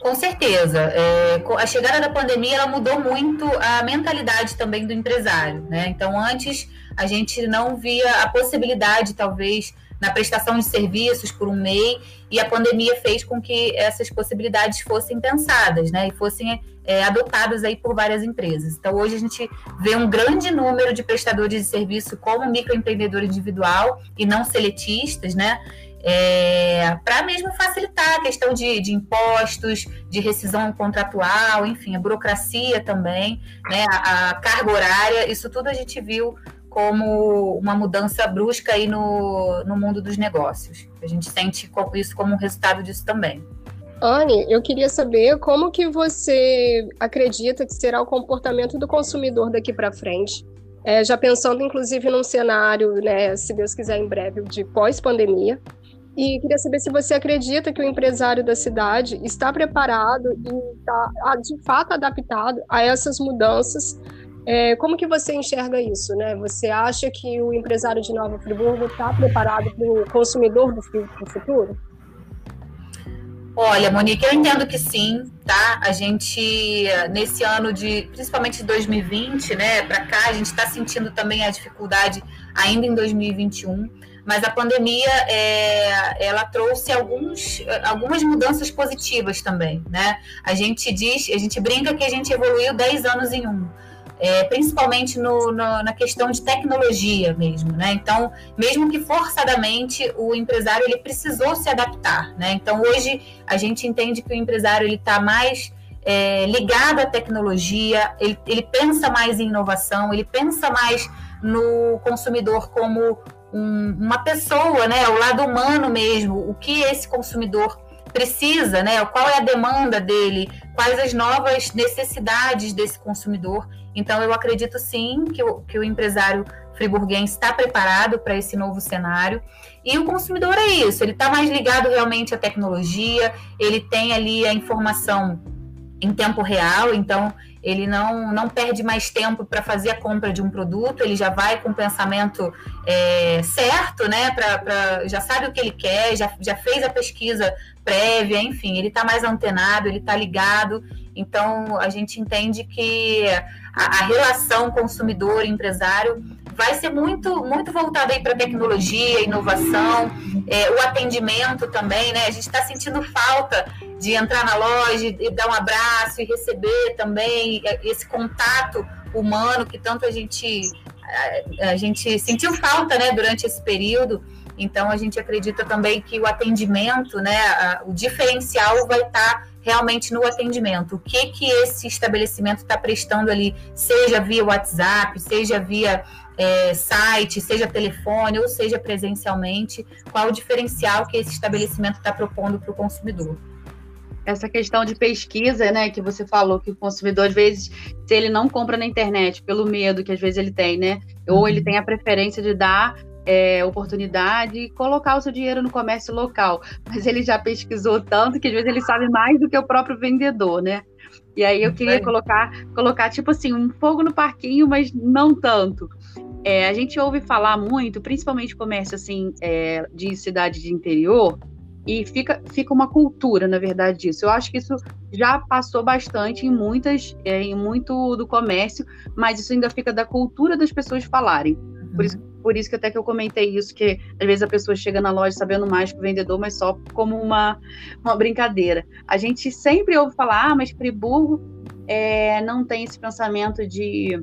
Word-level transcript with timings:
Com 0.00 0.14
certeza. 0.14 0.78
É, 0.80 1.42
a 1.58 1.66
chegada 1.66 2.00
da 2.00 2.10
pandemia 2.10 2.56
ela 2.56 2.66
mudou 2.66 3.00
muito 3.00 3.44
a 3.60 3.82
mentalidade 3.82 4.56
também 4.56 4.86
do 4.86 4.92
empresário. 4.92 5.62
Né? 5.68 5.88
Então, 5.88 6.18
antes 6.18 6.68
a 6.96 7.06
gente 7.06 7.46
não 7.46 7.76
via 7.76 8.22
a 8.22 8.28
possibilidade, 8.28 9.14
talvez, 9.14 9.74
na 10.00 10.10
prestação 10.10 10.58
de 10.58 10.64
serviços 10.64 11.30
por 11.32 11.48
um 11.48 11.54
MEI, 11.54 11.98
e 12.30 12.40
a 12.40 12.44
pandemia 12.44 12.96
fez 12.96 13.22
com 13.22 13.40
que 13.40 13.74
essas 13.76 14.10
possibilidades 14.10 14.80
fossem 14.80 15.20
pensadas, 15.20 15.90
né, 15.90 16.08
e 16.08 16.10
fossem 16.12 16.60
é, 16.84 17.02
adotadas 17.04 17.64
aí 17.64 17.76
por 17.76 17.94
várias 17.94 18.22
empresas. 18.22 18.74
Então, 18.74 18.94
hoje 18.94 19.16
a 19.16 19.18
gente 19.18 19.48
vê 19.80 19.96
um 19.96 20.08
grande 20.08 20.50
número 20.50 20.92
de 20.92 21.02
prestadores 21.02 21.62
de 21.62 21.68
serviço 21.68 22.16
como 22.16 22.50
microempreendedor 22.50 23.22
individual 23.24 24.00
e 24.16 24.24
não 24.24 24.44
seletistas, 24.44 25.34
né, 25.34 25.60
é, 26.08 26.96
para 27.04 27.24
mesmo 27.24 27.52
facilitar 27.54 28.16
a 28.16 28.22
questão 28.22 28.54
de, 28.54 28.80
de, 28.80 28.92
impostos, 28.92 29.86
de 30.08 30.20
rescisão 30.20 30.72
contratual, 30.72 31.66
enfim, 31.66 31.96
a 31.96 31.98
burocracia 31.98 32.80
também, 32.80 33.42
né, 33.68 33.84
a, 33.90 34.30
a 34.30 34.34
carga 34.34 34.70
horária, 34.70 35.30
isso 35.30 35.50
tudo 35.50 35.68
a 35.68 35.74
gente 35.74 36.00
viu 36.00 36.36
como 36.76 37.56
uma 37.56 37.74
mudança 37.74 38.26
brusca 38.26 38.74
aí 38.74 38.86
no, 38.86 39.64
no 39.64 39.78
mundo 39.78 40.02
dos 40.02 40.18
negócios. 40.18 40.86
A 41.02 41.06
gente 41.06 41.30
sente 41.30 41.70
isso 41.94 42.14
como 42.14 42.34
um 42.34 42.36
resultado 42.36 42.82
disso 42.82 43.02
também. 43.02 43.42
Anne, 44.02 44.44
eu 44.46 44.60
queria 44.60 44.90
saber 44.90 45.38
como 45.38 45.70
que 45.70 45.88
você 45.88 46.86
acredita 47.00 47.64
que 47.64 47.72
será 47.72 48.02
o 48.02 48.04
comportamento 48.04 48.78
do 48.78 48.86
consumidor 48.86 49.50
daqui 49.50 49.72
para 49.72 49.90
frente, 49.90 50.44
é, 50.84 51.02
já 51.02 51.16
pensando 51.16 51.62
inclusive 51.62 52.10
num 52.10 52.22
cenário, 52.22 52.92
né, 52.96 53.34
se 53.36 53.54
Deus 53.54 53.72
quiser 53.72 53.96
em 53.96 54.06
breve, 54.06 54.42
de 54.42 54.62
pós-pandemia. 54.62 55.58
E 56.14 56.38
queria 56.40 56.58
saber 56.58 56.78
se 56.80 56.90
você 56.90 57.14
acredita 57.14 57.72
que 57.72 57.80
o 57.80 57.84
empresário 57.84 58.44
da 58.44 58.54
cidade 58.54 59.18
está 59.24 59.50
preparado 59.50 60.30
e 60.44 60.78
está 60.78 61.36
de 61.36 61.56
fato 61.62 61.92
adaptado 61.92 62.60
a 62.68 62.82
essas 62.82 63.18
mudanças 63.18 63.98
é, 64.46 64.76
como 64.76 64.96
que 64.96 65.08
você 65.08 65.34
enxerga 65.34 65.80
isso, 65.80 66.14
né? 66.14 66.36
Você 66.36 66.68
acha 66.68 67.10
que 67.10 67.42
o 67.42 67.52
empresário 67.52 68.00
de 68.00 68.12
Nova 68.12 68.38
Friburgo 68.38 68.86
está 68.86 69.12
preparado 69.12 69.74
para 69.74 69.90
o 69.90 70.08
consumidor 70.08 70.72
do 70.72 70.80
futuro? 71.26 71.76
Olha, 73.56 73.90
Monique, 73.90 74.24
eu 74.24 74.34
entendo 74.34 74.64
que 74.64 74.78
sim, 74.78 75.24
tá? 75.44 75.80
A 75.82 75.90
gente, 75.90 76.84
nesse 77.10 77.42
ano 77.42 77.72
de, 77.72 78.02
principalmente 78.12 78.58
de 78.58 78.64
2020, 78.64 79.56
né, 79.56 79.82
para 79.82 80.06
cá, 80.06 80.28
a 80.28 80.32
gente 80.32 80.46
está 80.46 80.66
sentindo 80.66 81.10
também 81.10 81.44
a 81.44 81.50
dificuldade 81.50 82.22
ainda 82.54 82.86
em 82.86 82.94
2021, 82.94 83.88
mas 84.24 84.44
a 84.44 84.50
pandemia, 84.50 85.10
é, 85.26 86.24
ela 86.24 86.44
trouxe 86.44 86.92
alguns, 86.92 87.64
algumas 87.82 88.22
mudanças 88.22 88.70
positivas 88.70 89.40
também, 89.40 89.82
né? 89.90 90.18
A 90.44 90.54
gente 90.54 90.92
diz, 90.92 91.28
a 91.34 91.38
gente 91.38 91.58
brinca 91.60 91.94
que 91.94 92.04
a 92.04 92.10
gente 92.10 92.32
evoluiu 92.32 92.74
10 92.74 93.06
anos 93.06 93.32
em 93.32 93.46
um 93.46 93.66
é, 94.18 94.44
principalmente 94.44 95.18
no, 95.18 95.52
no, 95.52 95.82
na 95.82 95.92
questão 95.92 96.30
de 96.30 96.40
tecnologia 96.42 97.34
mesmo, 97.34 97.72
né? 97.72 97.92
Então, 97.92 98.32
mesmo 98.56 98.90
que 98.90 99.00
forçadamente 99.00 100.10
o 100.16 100.34
empresário 100.34 100.84
ele 100.86 100.98
precisou 100.98 101.54
se 101.54 101.68
adaptar, 101.68 102.34
né? 102.38 102.52
Então, 102.52 102.80
hoje 102.80 103.20
a 103.46 103.56
gente 103.56 103.86
entende 103.86 104.22
que 104.22 104.32
o 104.32 104.34
empresário 104.34 104.86
ele 104.86 104.96
está 104.96 105.20
mais 105.20 105.72
é, 106.02 106.46
ligado 106.46 107.00
à 107.00 107.06
tecnologia, 107.06 108.14
ele, 108.18 108.38
ele 108.46 108.62
pensa 108.62 109.10
mais 109.10 109.38
em 109.38 109.48
inovação, 109.48 110.14
ele 110.14 110.24
pensa 110.24 110.70
mais 110.70 111.10
no 111.42 111.98
consumidor 111.98 112.70
como 112.70 113.18
um, 113.52 113.96
uma 113.98 114.18
pessoa, 114.18 114.86
né? 114.88 115.08
O 115.08 115.18
lado 115.18 115.42
humano 115.42 115.90
mesmo, 115.90 116.48
o 116.48 116.54
que 116.54 116.80
esse 116.82 117.06
consumidor 117.06 117.85
precisa, 118.16 118.82
né? 118.82 119.04
Qual 119.04 119.28
é 119.28 119.36
a 119.36 119.40
demanda 119.40 120.00
dele, 120.00 120.48
quais 120.74 120.98
as 120.98 121.12
novas 121.12 121.74
necessidades 121.74 122.72
desse 122.72 122.98
consumidor. 122.98 123.68
Então, 123.94 124.22
eu 124.22 124.32
acredito 124.32 124.78
sim 124.78 125.24
que 125.24 125.42
o, 125.42 125.60
que 125.60 125.78
o 125.78 125.84
empresário 125.84 126.42
friburguense 126.74 127.34
está 127.34 127.52
preparado 127.52 128.18
para 128.18 128.34
esse 128.34 128.56
novo 128.56 128.80
cenário. 128.80 129.42
E 129.84 129.98
o 129.98 130.04
consumidor 130.06 130.54
é 130.56 130.66
isso, 130.66 131.04
ele 131.04 131.12
está 131.12 131.28
mais 131.30 131.50
ligado 131.50 131.88
realmente 131.90 132.34
à 132.34 132.38
tecnologia, 132.38 133.34
ele 133.60 133.80
tem 133.80 134.14
ali 134.14 134.46
a 134.46 134.52
informação 134.52 135.38
em 136.00 136.12
tempo 136.12 136.42
real, 136.42 136.94
então 136.94 137.32
ele 137.66 137.84
não, 137.84 138.32
não 138.32 138.48
perde 138.48 138.80
mais 138.84 139.10
tempo 139.10 139.44
para 139.44 139.60
fazer 139.60 139.90
a 139.90 139.96
compra 139.96 140.32
de 140.32 140.40
um 140.40 140.48
produto, 140.48 141.02
ele 141.02 141.16
já 141.16 141.30
vai 141.30 141.60
com 141.60 141.70
o 141.70 141.74
pensamento 141.74 142.54
é, 142.86 143.42
certo, 143.42 144.08
né? 144.08 144.30
Pra, 144.30 144.58
pra, 144.58 145.08
já 145.08 145.20
sabe 145.20 145.46
o 145.46 145.52
que 145.52 145.58
ele 145.58 145.72
quer, 145.72 146.14
já, 146.14 146.32
já 146.40 146.54
fez 146.54 146.84
a 146.84 146.88
pesquisa 146.88 147.52
prévia, 147.84 148.40
enfim, 148.40 148.78
ele 148.78 148.86
está 148.86 149.02
mais 149.02 149.24
antenado, 149.24 149.88
ele 149.88 149.98
está 149.98 150.14
ligado. 150.14 150.84
Então 151.16 151.76
a 151.80 151.88
gente 151.88 152.20
entende 152.20 152.62
que 152.62 153.26
a, 153.74 153.84
a 153.84 154.06
relação 154.06 154.70
consumidor-empresário 154.70 156.22
vai 156.54 156.74
ser 156.74 156.90
muito, 156.90 157.44
muito 157.44 157.72
voltada 157.72 158.14
aí 158.14 158.22
para 158.22 158.36
tecnologia, 158.36 159.24
inovação, 159.24 160.08
é, 160.46 160.70
o 160.70 160.80
atendimento 160.82 161.66
também, 161.66 162.12
né? 162.12 162.26
A 162.26 162.30
gente 162.30 162.46
está 162.46 162.62
sentindo 162.62 163.02
falta 163.02 163.66
de 163.98 164.12
entrar 164.12 164.44
na 164.44 164.56
loja 164.56 165.06
e 165.06 165.30
dar 165.30 165.48
um 165.48 165.52
abraço 165.52 166.20
e 166.20 166.24
receber 166.24 166.94
também 166.96 167.62
esse 167.82 168.06
contato 168.06 168.86
humano 169.14 169.64
que 169.64 169.78
tanto 169.78 170.04
a 170.04 170.10
gente 170.10 170.70
a, 171.60 171.70
a 171.70 171.76
gente 171.76 172.18
sentiu 172.18 172.52
falta, 172.54 172.98
né, 172.98 173.12
durante 173.12 173.46
esse 173.46 173.62
período. 173.62 174.22
Então 174.58 174.90
a 174.90 174.96
gente 174.96 175.20
acredita 175.20 175.64
também 175.64 176.00
que 176.00 176.18
o 176.18 176.26
atendimento, 176.26 177.18
né, 177.18 177.36
a, 177.36 177.82
o 177.86 177.92
diferencial 177.92 178.86
vai 178.86 179.00
estar 179.00 179.10
tá 179.12 179.46
realmente 179.60 180.12
no 180.12 180.24
atendimento. 180.24 180.96
O 180.96 180.98
que 180.98 181.26
que 181.28 181.46
esse 181.46 181.86
estabelecimento 181.86 182.58
está 182.58 182.78
prestando 182.78 183.30
ali, 183.30 183.54
seja 183.74 184.20
via 184.20 184.44
WhatsApp, 184.44 185.18
seja 185.20 185.58
via 185.58 186.04
é, 186.38 186.72
site, 186.74 187.40
seja 187.40 187.66
telefone 187.66 188.38
ou 188.38 188.48
seja 188.48 188.78
presencialmente, 188.78 189.86
qual 190.10 190.28
o 190.28 190.32
diferencial 190.32 191.06
que 191.06 191.16
esse 191.16 191.30
estabelecimento 191.30 191.98
está 191.98 192.12
propondo 192.12 192.58
para 192.58 192.70
o 192.70 192.74
consumidor 192.74 193.36
essa 194.26 194.48
questão 194.48 194.84
de 194.84 194.94
pesquisa, 194.94 195.70
né, 195.70 195.88
que 195.88 196.02
você 196.02 196.26
falou 196.26 196.60
que 196.60 196.70
o 196.70 196.76
consumidor 196.76 197.28
às 197.28 197.34
vezes, 197.34 197.70
se 198.06 198.14
ele 198.14 198.28
não 198.28 198.48
compra 198.48 198.76
na 198.76 198.84
internet 198.84 199.42
pelo 199.42 199.64
medo 199.64 200.02
que 200.02 200.12
às 200.12 200.20
vezes 200.20 200.36
ele 200.36 200.52
tem, 200.52 200.76
né, 200.76 201.00
ou 201.28 201.48
ele 201.48 201.62
tem 201.62 201.78
a 201.78 201.82
preferência 201.82 202.42
de 202.42 202.52
dar 202.52 202.96
é, 203.24 203.64
oportunidade 203.64 204.58
e 204.58 204.70
colocar 204.70 205.16
o 205.16 205.20
seu 205.20 205.32
dinheiro 205.32 205.62
no 205.62 205.70
comércio 205.70 206.14
local. 206.14 206.62
Mas 206.88 207.06
ele 207.06 207.22
já 207.22 207.38
pesquisou 207.38 208.00
tanto 208.00 208.38
que 208.38 208.46
às 208.46 208.54
vezes 208.54 208.68
ele 208.68 208.80
sabe 208.80 209.08
mais 209.08 209.38
do 209.38 209.48
que 209.48 209.58
o 209.58 209.66
próprio 209.66 209.98
vendedor, 209.98 210.62
né? 210.62 210.82
E 211.36 211.44
aí 211.44 211.62
eu 211.62 211.72
queria 211.72 212.00
colocar, 212.00 212.50
colocar 212.74 213.10
tipo 213.10 213.30
assim, 213.30 213.52
um 213.52 213.68
fogo 213.68 214.02
no 214.02 214.14
parquinho, 214.14 214.66
mas 214.66 214.92
não 214.92 215.34
tanto. 215.34 215.88
É, 216.44 216.68
a 216.68 216.72
gente 216.72 216.98
ouve 216.98 217.20
falar 217.20 217.56
muito, 217.56 218.00
principalmente 218.00 218.56
comércio 218.56 218.94
assim 218.94 219.34
é, 219.40 219.86
de 219.92 220.14
cidade 220.16 220.62
de 220.62 220.72
interior, 220.72 221.38
e 221.86 222.04
fica, 222.04 222.42
fica 222.52 222.74
uma 222.74 222.88
cultura, 222.88 223.46
na 223.46 223.58
verdade, 223.58 223.98
disso. 223.98 224.24
Eu 224.24 224.30
acho 224.30 224.50
que 224.50 224.58
isso 224.58 224.74
já 225.12 225.38
passou 225.38 225.84
bastante 225.84 226.44
em 226.44 226.50
muitas, 226.50 227.16
é, 227.24 227.42
em 227.42 227.54
muito 227.54 228.16
do 228.16 228.26
comércio, 228.26 228.84
mas 229.14 229.38
isso 229.38 229.52
ainda 229.52 229.70
fica 229.70 229.92
da 229.92 230.04
cultura 230.04 230.56
das 230.56 230.72
pessoas 230.72 231.04
falarem. 231.04 231.56
Por 231.94 232.04
isso, 232.04 232.18
por 232.42 232.56
isso 232.56 232.68
que 232.68 232.76
até 232.76 232.90
que 232.90 232.98
eu 232.98 233.04
comentei 233.04 233.56
isso, 233.56 233.74
que 233.74 234.00
às 234.20 234.26
vezes 234.26 234.42
a 234.42 234.48
pessoa 234.48 234.74
chega 234.74 235.00
na 235.00 235.10
loja 235.10 235.36
sabendo 235.36 235.66
mais 235.66 235.92
que 235.92 235.98
o 235.98 236.02
vendedor, 236.02 236.38
mas 236.38 236.54
só 236.54 236.78
como 236.92 237.20
uma, 237.20 237.58
uma 238.04 238.16
brincadeira. 238.16 238.84
A 239.06 239.16
gente 239.16 239.50
sempre 239.50 239.96
ouve 239.96 240.14
falar, 240.14 240.50
ah, 240.50 240.54
mas 240.54 240.70
Friburgo 240.70 241.40
é, 241.86 242.40
não 242.42 242.64
tem 242.64 242.84
esse 242.84 242.98
pensamento 242.98 243.66
de, 243.66 244.20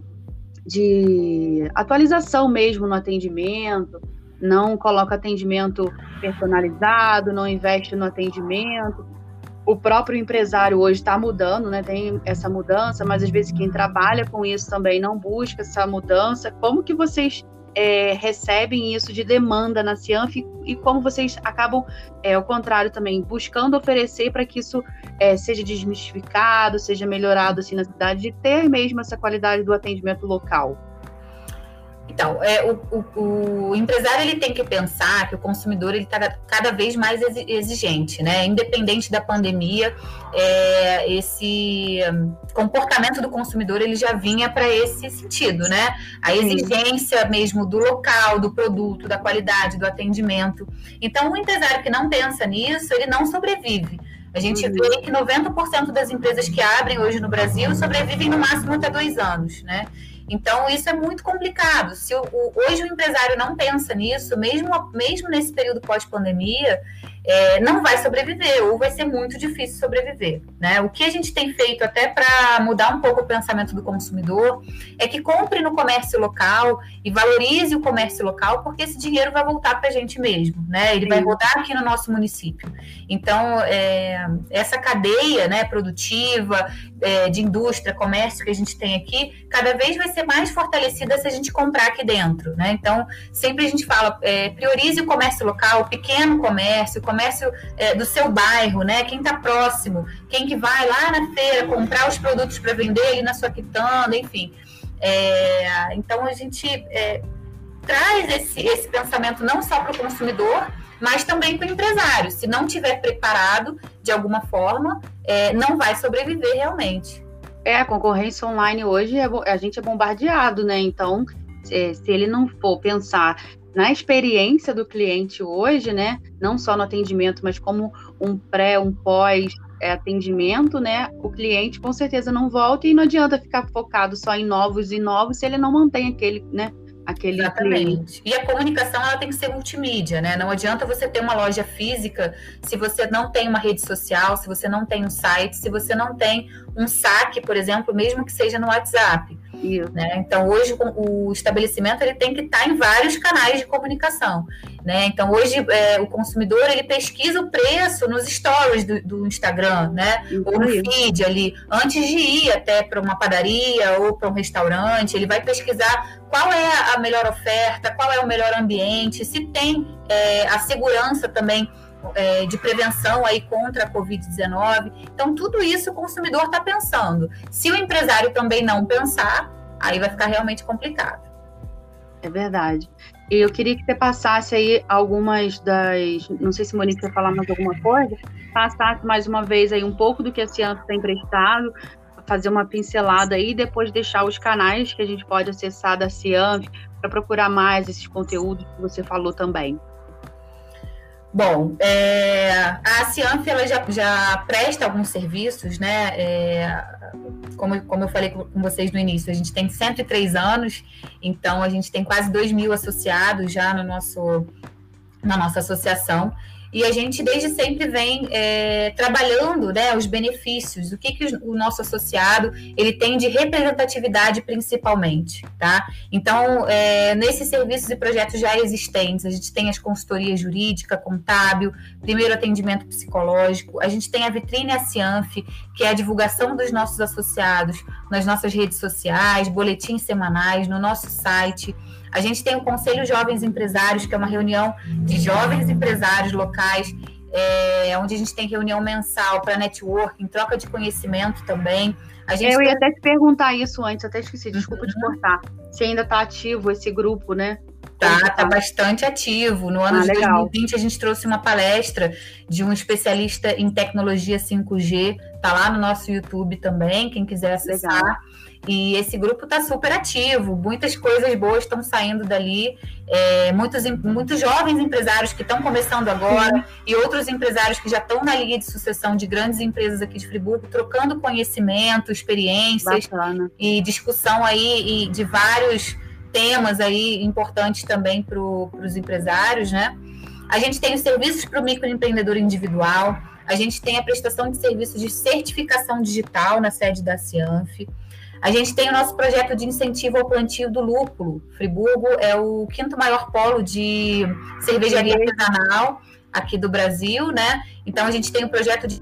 de 0.66 1.70
atualização 1.74 2.50
mesmo 2.50 2.88
no 2.88 2.94
atendimento, 2.94 4.02
não 4.44 4.78
coloca 4.78 5.16
atendimento 5.16 5.92
personalizado, 6.20 7.32
não 7.32 7.48
investe 7.48 7.96
no 7.96 8.06
atendimento. 8.06 9.06
o 9.66 9.78
próprio 9.78 10.20
empresário 10.20 10.78
hoje 10.78 11.00
está 11.00 11.18
mudando, 11.18 11.70
né? 11.70 11.82
Tem 11.82 12.20
essa 12.26 12.50
mudança, 12.50 13.06
mas 13.06 13.24
às 13.24 13.30
vezes 13.30 13.54
quem 13.54 13.72
trabalha 13.72 14.26
com 14.26 14.46
isso 14.46 14.70
também 14.70 15.00
não 15.00 15.18
busca 15.18 15.62
essa 15.62 15.88
mudança. 15.88 16.52
Como 16.52 16.84
que 16.84 16.94
vocês 16.94 17.46
é, 17.74 18.12
recebem 18.14 18.94
isso 18.94 19.14
de 19.14 19.24
demanda 19.24 19.82
na 19.82 19.96
Cianf 19.96 20.36
e 20.36 20.76
como 20.76 21.02
vocês 21.02 21.38
acabam, 21.46 21.86
é, 22.22 22.34
ao 22.34 22.44
contrário 22.44 22.92
também, 22.92 23.22
buscando 23.22 23.78
oferecer 23.78 24.32
para 24.32 24.46
que 24.46 24.60
isso 24.60 24.84
é, 25.18 25.38
seja 25.38 25.64
desmistificado, 25.64 26.78
seja 26.78 27.08
melhorado 27.08 27.62
assim 27.62 27.76
na 27.76 27.86
cidade, 27.86 28.22
de 28.22 28.32
ter 28.34 28.70
mesmo 28.70 29.00
essa 29.00 29.16
qualidade 29.16 29.64
do 29.64 29.74
atendimento 29.74 30.26
local? 30.26 30.78
Então, 32.14 32.44
é, 32.44 32.64
o, 32.64 32.80
o, 32.92 33.70
o, 33.70 33.76
empresário 33.76 34.22
ele 34.22 34.36
tem 34.36 34.54
que 34.54 34.64
pensar 34.64 35.28
que 35.28 35.34
o 35.34 35.38
consumidor 35.40 35.96
ele 35.96 36.04
está 36.04 36.20
cada 36.46 36.72
vez 36.72 36.96
mais 36.96 37.20
exigente, 37.48 38.22
né? 38.22 38.46
Independente 38.46 39.12
da 39.12 39.20
pandemia, 39.20 39.96
é, 40.32 41.12
esse 41.12 42.02
hum, 42.14 42.36
comportamento 42.54 43.20
do 43.20 43.30
consumidor 43.30 43.82
ele 43.82 43.96
já 43.96 44.14
vinha 44.14 44.48
para 44.48 44.70
esse 44.70 45.10
sentido, 45.10 45.68
né? 45.68 45.96
A 46.22 46.36
exigência 46.36 47.28
mesmo 47.28 47.66
do 47.66 47.80
local, 47.80 48.40
do 48.40 48.52
produto, 48.52 49.08
da 49.08 49.18
qualidade, 49.18 49.80
do 49.80 49.86
atendimento. 49.88 50.68
Então, 51.02 51.32
o 51.32 51.36
empresário 51.36 51.82
que 51.82 51.90
não 51.90 52.10
pensa 52.10 52.46
nisso, 52.46 52.94
ele 52.94 53.08
não 53.08 53.26
sobrevive. 53.26 54.00
A 54.36 54.40
gente 54.40 54.64
uhum. 54.66 54.74
vê 54.74 54.98
que 55.02 55.12
90% 55.12 55.92
das 55.92 56.12
empresas 56.12 56.48
que 56.48 56.62
abrem 56.62 57.00
hoje 57.00 57.20
no 57.20 57.28
Brasil 57.28 57.74
sobrevivem 57.76 58.30
no 58.30 58.38
máximo 58.38 58.74
até 58.74 58.90
dois 58.90 59.18
anos, 59.18 59.64
né? 59.64 59.88
Então, 60.30 60.70
isso 60.70 60.90
é 60.90 60.94
muito 60.94 61.24
complicado. 61.24 61.96
Se 61.96 62.14
o, 62.16 62.22
o, 62.22 62.54
hoje 62.56 62.84
o 62.84 62.88
empresário 62.88 63.38
não 63.38 63.56
pensa 63.56 63.94
nisso, 63.94 64.38
mesmo, 64.38 64.70
mesmo 64.94 65.30
nesse 65.30 65.54
período 65.54 65.82
pós-pandemia, 65.82 66.82
é, 67.26 67.60
não 67.62 67.82
vai 67.82 67.98
sobreviver, 68.00 68.64
ou 68.66 68.78
vai 68.78 68.92
ser 68.92 69.06
muito 69.06 69.38
difícil 69.38 69.80
sobreviver. 69.80 70.42
Né? 70.60 70.82
O 70.82 70.90
que 70.90 71.04
a 71.04 71.10
gente 71.10 71.34
tem 71.34 71.54
feito 71.54 71.84
até 71.84 72.08
para 72.08 72.60
mudar 72.62 72.94
um 72.94 73.02
pouco 73.02 73.22
o 73.22 73.26
pensamento 73.26 73.74
do 73.74 73.82
consumidor 73.82 74.62
é 75.00 75.08
que 75.08 75.22
compre 75.22 75.62
no 75.62 75.74
comércio 75.74 76.20
local 76.20 76.82
e 77.04 77.10
valorize 77.10 77.76
o 77.76 77.80
comércio 77.80 78.26
local, 78.26 78.62
porque 78.62 78.84
esse 78.84 78.98
dinheiro 78.98 79.32
vai 79.32 79.44
voltar 79.44 79.80
para 79.80 79.90
a 79.90 79.92
gente 79.92 80.20
mesmo, 80.20 80.66
né? 80.68 80.96
Ele 80.96 81.06
Sim. 81.06 81.10
vai 81.10 81.22
rodar 81.22 81.60
aqui 81.60 81.74
no 81.74 81.84
nosso 81.84 82.12
município. 82.12 82.70
Então, 83.14 83.62
é, 83.62 84.28
essa 84.50 84.78
cadeia 84.78 85.48
né, 85.48 85.64
produtiva, 85.64 86.68
é, 87.00 87.30
de 87.30 87.42
indústria, 87.42 87.94
comércio 87.94 88.44
que 88.44 88.50
a 88.50 88.56
gente 88.56 88.76
tem 88.78 88.96
aqui, 88.96 89.46
cada 89.50 89.76
vez 89.76 89.96
vai 89.96 90.08
ser 90.10 90.24
mais 90.24 90.50
fortalecida 90.50 91.18
se 91.20 91.28
a 91.28 91.30
gente 91.30 91.52
comprar 91.52 91.88
aqui 91.88 92.04
dentro. 92.04 92.56
Né? 92.56 92.72
Então, 92.72 93.06
sempre 93.32 93.66
a 93.66 93.70
gente 93.70 93.86
fala, 93.86 94.18
é, 94.22 94.50
priorize 94.50 95.00
o 95.00 95.06
comércio 95.06 95.46
local, 95.46 95.82
o 95.82 95.90
pequeno 95.90 96.40
comércio, 96.40 97.00
o 97.00 97.04
comércio 97.04 97.52
é, 97.78 97.94
do 97.94 98.06
seu 98.06 98.32
bairro, 98.32 98.82
né? 98.84 99.04
quem 99.04 99.20
está 99.20 99.36
próximo, 99.36 100.08
quem 100.28 100.48
que 100.48 100.56
vai 100.56 100.88
lá 100.88 101.12
na 101.12 101.34
feira 101.34 101.68
comprar 101.68 102.10
os 102.10 102.18
produtos 102.18 102.58
para 102.58 102.74
vender 102.74 103.06
ali 103.06 103.22
na 103.22 103.34
sua 103.34 103.52
quitanda, 103.52 104.16
enfim. 104.18 104.54
É, 105.00 105.94
então, 105.94 106.26
a 106.26 106.34
gente 106.34 106.68
é, 106.68 107.22
traz 107.86 108.30
esse, 108.30 108.62
esse 108.62 108.88
pensamento 108.88 109.44
não 109.44 109.62
só 109.62 109.82
para 109.82 109.92
o 109.92 109.98
consumidor, 109.98 110.68
mas 111.04 111.26
também 111.26 111.58
para 111.58 111.68
o 111.68 111.72
empresário. 111.72 112.32
Se 112.32 112.48
não 112.48 112.66
tiver 112.66 113.02
preparado 113.02 113.78
de 114.02 114.10
alguma 114.10 114.40
forma, 114.44 115.02
é, 115.26 115.52
não 115.52 115.78
vai 115.78 115.98
sobreviver 115.98 116.54
realmente. 116.54 117.22
É, 117.66 117.76
a 117.76 117.84
concorrência 117.84 118.48
online 118.48 118.86
hoje 118.86 119.18
é, 119.18 119.30
a 119.46 119.58
gente 119.58 119.78
é 119.78 119.82
bombardeado, 119.82 120.64
né? 120.64 120.80
Então, 120.80 121.26
se, 121.62 121.94
se 121.96 122.10
ele 122.10 122.26
não 122.26 122.48
for 122.48 122.80
pensar 122.80 123.36
na 123.76 123.92
experiência 123.92 124.74
do 124.74 124.86
cliente 124.86 125.44
hoje, 125.44 125.92
né? 125.92 126.20
Não 126.40 126.58
só 126.58 126.78
no 126.78 126.84
atendimento, 126.84 127.42
mas 127.44 127.60
como 127.60 127.92
um 128.22 128.38
pré, 128.38 128.80
um 128.80 128.94
pós 128.94 129.54
é, 129.82 129.92
atendimento, 129.92 130.80
né? 130.80 131.10
O 131.22 131.30
cliente 131.30 131.82
com 131.82 131.92
certeza 131.92 132.32
não 132.32 132.50
volta 132.50 132.88
e 132.88 132.94
não 132.94 133.04
adianta 133.04 133.38
ficar 133.38 133.68
focado 133.68 134.16
só 134.16 134.36
em 134.36 134.46
novos 134.46 134.94
e 134.94 135.00
novos 135.00 135.38
se 135.40 135.46
ele 135.46 135.58
não 135.58 135.74
mantém 135.74 136.08
aquele, 136.08 136.46
né? 136.50 136.72
Aquele 137.06 137.42
Exatamente. 137.42 137.84
Cliente. 137.84 138.22
E 138.26 138.34
a 138.34 138.46
comunicação 138.46 139.02
ela 139.02 139.18
tem 139.18 139.30
que 139.30 139.36
ser 139.36 139.50
multimídia, 139.50 140.22
né? 140.22 140.36
Não 140.36 140.50
adianta 140.50 140.86
você 140.86 141.08
ter 141.08 141.20
uma 141.20 141.34
loja 141.34 141.64
física 141.64 142.34
se 142.62 142.78
você 142.78 143.08
não 143.08 143.32
tem 143.32 143.48
uma 143.48 143.60
rede 143.60 143.82
social, 143.82 144.38
se 144.38 144.48
você 144.48 144.68
não 144.68 144.86
tem 144.86 145.06
um 145.06 145.10
site, 145.10 145.56
se 145.56 145.70
você 145.70 145.96
não 145.96 146.16
tem 146.16 146.50
um 146.76 146.88
saque, 146.88 147.42
por 147.42 147.56
exemplo, 147.56 147.94
mesmo 147.94 148.26
que 148.26 148.32
seja 148.32 148.58
no 148.58 148.68
WhatsApp. 148.68 149.38
Né? 149.94 150.18
Então, 150.18 150.48
hoje 150.48 150.76
o 150.96 151.32
estabelecimento 151.32 152.02
ele 152.02 152.14
tem 152.14 152.34
que 152.34 152.42
estar 152.42 152.68
em 152.68 152.78
vários 152.78 153.18
canais 153.18 153.60
de 153.60 153.66
comunicação. 153.66 154.46
Né? 154.84 155.06
Então, 155.06 155.32
hoje 155.32 155.66
é, 155.70 156.00
o 156.02 156.08
consumidor 156.08 156.70
ele 156.70 156.84
pesquisa 156.84 157.40
o 157.40 157.50
preço 157.50 158.08
nos 158.10 158.26
stories 158.26 158.84
do, 158.84 159.02
do 159.02 159.28
Instagram, 159.28 159.92
né? 159.92 160.26
ou 160.46 160.60
no 160.60 160.68
feed 160.68 161.24
ali, 161.24 161.54
antes 161.72 162.06
de 162.06 162.18
ir 162.18 162.52
até 162.52 162.84
para 162.84 163.00
uma 163.00 163.18
padaria 163.18 164.00
ou 164.00 164.18
para 164.18 164.30
um 164.30 164.34
restaurante, 164.34 165.16
ele 165.16 165.26
vai 165.26 165.42
pesquisar 165.42 166.22
qual 166.30 166.52
é 166.52 166.94
a 166.94 167.00
melhor 167.00 167.26
oferta, 167.28 167.94
qual 167.94 168.12
é 168.12 168.20
o 168.20 168.28
melhor 168.28 168.52
ambiente, 168.58 169.24
se 169.24 169.46
tem 169.48 169.88
é, 170.10 170.48
a 170.48 170.60
segurança 170.60 171.30
também 171.30 171.70
é, 172.16 172.46
de 172.46 172.58
prevenção 172.58 173.26
aí 173.26 173.42
contra 173.42 173.86
a 173.86 173.90
Covid-19. 173.90 174.92
Então, 175.14 175.34
tudo 175.34 175.62
isso 175.62 175.92
o 175.92 175.94
consumidor 175.94 176.44
está 176.46 176.62
pensando. 176.62 177.30
Se 177.50 177.72
o 177.72 177.76
empresário 177.76 178.32
também 178.34 178.64
não 178.64 178.86
pensar, 178.86 179.52
aí 179.80 180.00
vai 180.00 180.10
ficar 180.10 180.28
realmente 180.28 180.64
complicado. 180.64 181.22
É 182.22 182.30
verdade. 182.30 182.90
E 183.30 183.36
eu 183.36 183.52
queria 183.52 183.76
que 183.76 183.84
você 183.84 183.94
passasse 183.94 184.56
aí 184.56 184.84
algumas 184.88 185.60
das. 185.60 186.30
Não 186.40 186.52
sei 186.52 186.64
se 186.64 186.76
Monique 186.76 187.02
quer 187.02 187.14
falar 187.14 187.32
mais 187.32 187.50
alguma 187.50 187.78
coisa. 187.82 188.16
Passasse 188.54 189.06
mais 189.06 189.28
uma 189.28 189.44
vez 189.44 189.74
aí 189.74 189.84
um 189.84 189.94
pouco 189.94 190.24
do 190.24 190.32
que 190.32 190.42
a 190.42 190.48
Ciança 190.48 190.84
tem 190.88 191.02
prestado, 191.02 191.74
fazer 192.26 192.48
uma 192.48 192.66
pincelada 192.66 193.36
aí 193.36 193.52
e 193.52 193.56
depois 193.56 193.92
deixar 193.92 194.24
os 194.24 194.38
canais 194.38 194.94
que 194.94 195.02
a 195.02 195.06
gente 195.06 195.26
pode 195.26 195.50
acessar 195.50 195.98
da 195.98 196.10
Cianf 196.10 196.66
para 197.02 197.10
procurar 197.10 197.50
mais 197.50 197.90
esses 197.90 198.08
conteúdos 198.08 198.66
que 198.76 198.82
você 198.82 199.04
falou 199.04 199.34
também. 199.34 199.78
Bom, 201.34 201.76
é, 201.80 202.52
a 202.84 203.06
Cianf 203.12 203.48
ela 203.48 203.66
já, 203.66 203.84
já 203.90 204.38
presta 204.46 204.86
alguns 204.86 205.10
serviços, 205.10 205.80
né? 205.80 206.10
É, 206.16 206.86
como, 207.58 207.82
como 207.82 208.04
eu 208.04 208.08
falei 208.08 208.30
com 208.30 208.62
vocês 208.62 208.92
no 208.92 209.00
início, 209.00 209.32
a 209.32 209.34
gente 209.34 209.52
tem 209.52 209.68
103 209.68 210.36
anos, 210.36 210.84
então 211.22 211.64
a 211.64 211.70
gente 211.70 211.92
tem 211.92 212.04
quase 212.04 212.32
2 212.32 212.52
mil 212.52 212.72
associados 212.72 213.52
já 213.52 213.74
no 213.74 213.84
nosso, 213.84 214.46
na 215.24 215.36
nossa 215.36 215.60
associação. 215.60 216.32
E 216.74 216.84
a 216.84 216.92
gente 216.92 217.22
desde 217.22 217.50
sempre 217.50 217.88
vem 217.88 218.28
é, 218.32 218.90
trabalhando 218.92 219.72
né, 219.72 219.96
os 219.96 220.06
benefícios, 220.06 220.92
o 220.92 220.98
que, 220.98 221.14
que 221.14 221.36
o 221.44 221.56
nosso 221.56 221.82
associado 221.82 222.52
ele 222.76 222.94
tem 222.94 223.18
de 223.18 223.28
representatividade 223.28 224.42
principalmente. 224.42 225.46
Tá? 225.60 225.86
Então, 226.12 226.68
é, 226.68 227.14
nesses 227.16 227.48
serviços 227.48 227.90
e 227.90 227.96
projetos 227.96 228.40
já 228.40 228.58
existentes, 228.58 229.26
a 229.26 229.30
gente 229.30 229.54
tem 229.54 229.70
as 229.70 229.78
consultorias 229.78 230.40
jurídica, 230.40 230.98
contábil, 230.98 231.72
primeiro 232.02 232.34
atendimento 232.34 232.86
psicológico, 232.86 233.80
a 233.82 233.88
gente 233.88 234.10
tem 234.10 234.24
a 234.24 234.30
vitrine 234.30 234.74
Cianf, 234.80 235.36
que 235.76 235.84
é 235.84 235.90
a 235.90 235.94
divulgação 235.94 236.56
dos 236.56 236.72
nossos 236.72 237.00
associados 237.00 237.84
nas 238.10 238.26
nossas 238.26 238.54
redes 238.54 238.78
sociais, 238.78 239.48
boletins 239.48 240.02
semanais, 240.02 240.68
no 240.68 240.80
nosso 240.80 241.10
site. 241.10 241.76
A 242.14 242.22
gente 242.22 242.44
tem 242.44 242.56
o 242.56 242.62
Conselho 242.62 243.06
Jovens 243.06 243.42
Empresários, 243.42 244.06
que 244.06 244.14
é 244.14 244.18
uma 244.18 244.28
reunião 244.28 244.76
de 244.88 245.20
jovens 245.20 245.68
empresários 245.68 246.32
locais, 246.32 246.94
é, 247.32 247.98
onde 247.98 248.14
a 248.14 248.18
gente 248.18 248.36
tem 248.36 248.48
reunião 248.48 248.80
mensal 248.80 249.42
para 249.42 249.58
networking, 249.58 250.28
troca 250.28 250.56
de 250.56 250.68
conhecimento 250.68 251.44
também. 251.44 251.96
A 252.28 252.36
gente 252.36 252.54
Eu 252.54 252.62
ia 252.62 252.74
até 252.74 252.92
te 252.92 253.02
perguntar 253.02 253.54
isso 253.56 253.84
antes, 253.84 254.06
até 254.06 254.20
esqueci, 254.20 254.52
desculpa 254.52 254.84
uhum. 254.84 254.90
te 254.90 255.00
cortar. 255.00 255.42
Se 255.72 255.84
ainda 255.84 256.04
está 256.04 256.22
ativo 256.22 256.70
esse 256.70 256.92
grupo, 256.92 257.34
né? 257.34 257.58
Tá, 258.00 258.30
tá 258.30 258.46
bastante 258.46 259.04
ativo. 259.06 259.72
No 259.72 259.82
ano 259.82 260.00
ah, 260.00 260.02
de 260.02 260.08
legal. 260.08 260.42
2020, 260.44 260.76
a 260.76 260.78
gente 260.78 261.00
trouxe 261.00 261.26
uma 261.26 261.40
palestra 261.40 262.14
de 262.48 262.64
um 262.64 262.72
especialista 262.72 263.52
em 263.52 263.70
tecnologia 263.70 264.38
5G, 264.38 265.18
tá 265.42 265.54
lá 265.54 265.70
no 265.70 265.80
nosso 265.80 266.12
YouTube 266.12 266.58
também, 266.58 267.10
quem 267.10 267.26
quiser 267.26 267.54
acessar. 267.54 267.94
Legal. 267.94 268.18
E 268.68 268.96
esse 268.96 269.18
grupo 269.18 269.44
está 269.44 269.62
super 269.62 269.92
ativo, 269.92 270.56
muitas 270.56 270.96
coisas 270.96 271.36
boas 271.36 271.64
estão 271.64 271.84
saindo 271.84 272.24
dali, 272.24 272.78
é, 273.10 273.52
muitos, 273.52 273.84
muitos 274.02 274.40
jovens 274.40 274.80
empresários 274.80 275.34
que 275.34 275.42
estão 275.42 275.62
começando 275.62 276.08
agora 276.08 276.56
Sim. 276.56 276.64
e 276.88 276.96
outros 276.96 277.28
empresários 277.28 277.80
que 277.80 277.90
já 277.90 277.98
estão 277.98 278.24
na 278.24 278.36
linha 278.36 278.58
de 278.58 278.64
sucessão 278.64 279.18
de 279.18 279.28
grandes 279.28 279.60
empresas 279.60 280.02
aqui 280.02 280.18
de 280.18 280.28
Friburgo, 280.28 280.68
trocando 280.68 281.20
conhecimento, 281.20 282.10
experiências 282.10 283.06
Bacana. 283.08 283.52
e 283.60 283.82
discussão 283.82 284.46
aí 284.46 285.10
de 285.12 285.26
vários 285.26 285.98
temas 286.32 286.80
aí 286.80 287.22
importantes 287.22 287.84
também 287.84 288.24
para 288.24 288.40
os 288.40 288.96
empresários, 288.96 289.74
né? 289.74 289.98
A 290.50 290.58
gente 290.58 290.80
tem 290.80 290.94
os 290.96 291.02
serviços 291.02 291.44
para 291.46 291.60
o 291.60 291.64
microempreendedor 291.64 292.38
individual, 292.38 293.18
a 293.46 293.56
gente 293.56 293.82
tem 293.82 293.98
a 293.98 294.04
prestação 294.04 294.50
de 294.50 294.58
serviços 294.58 295.02
de 295.02 295.10
certificação 295.10 296.02
digital 296.02 296.62
na 296.62 296.72
sede 296.72 297.04
da 297.04 297.18
Cianf. 297.18 297.88
A 298.44 298.52
gente 298.52 298.76
tem 298.76 298.90
o 298.90 298.92
nosso 298.92 299.16
projeto 299.16 299.56
de 299.56 299.66
incentivo 299.66 300.18
ao 300.18 300.28
plantio 300.28 300.70
do 300.70 300.82
lúpulo. 300.82 301.42
Friburgo 301.56 302.08
é 302.20 302.36
o 302.36 302.68
quinto 302.68 302.98
maior 302.98 303.32
polo 303.32 303.64
de 303.64 304.24
cervejaria 304.60 305.16
artesanal 305.16 306.02
aqui 306.32 306.58
do 306.58 306.68
Brasil, 306.68 307.32
né? 307.32 307.64
Então 307.86 308.06
a 308.06 308.12
gente 308.12 308.34
tem 308.34 308.44
o 308.44 308.48
um 308.48 308.50
projeto 308.50 308.86
de 308.86 309.02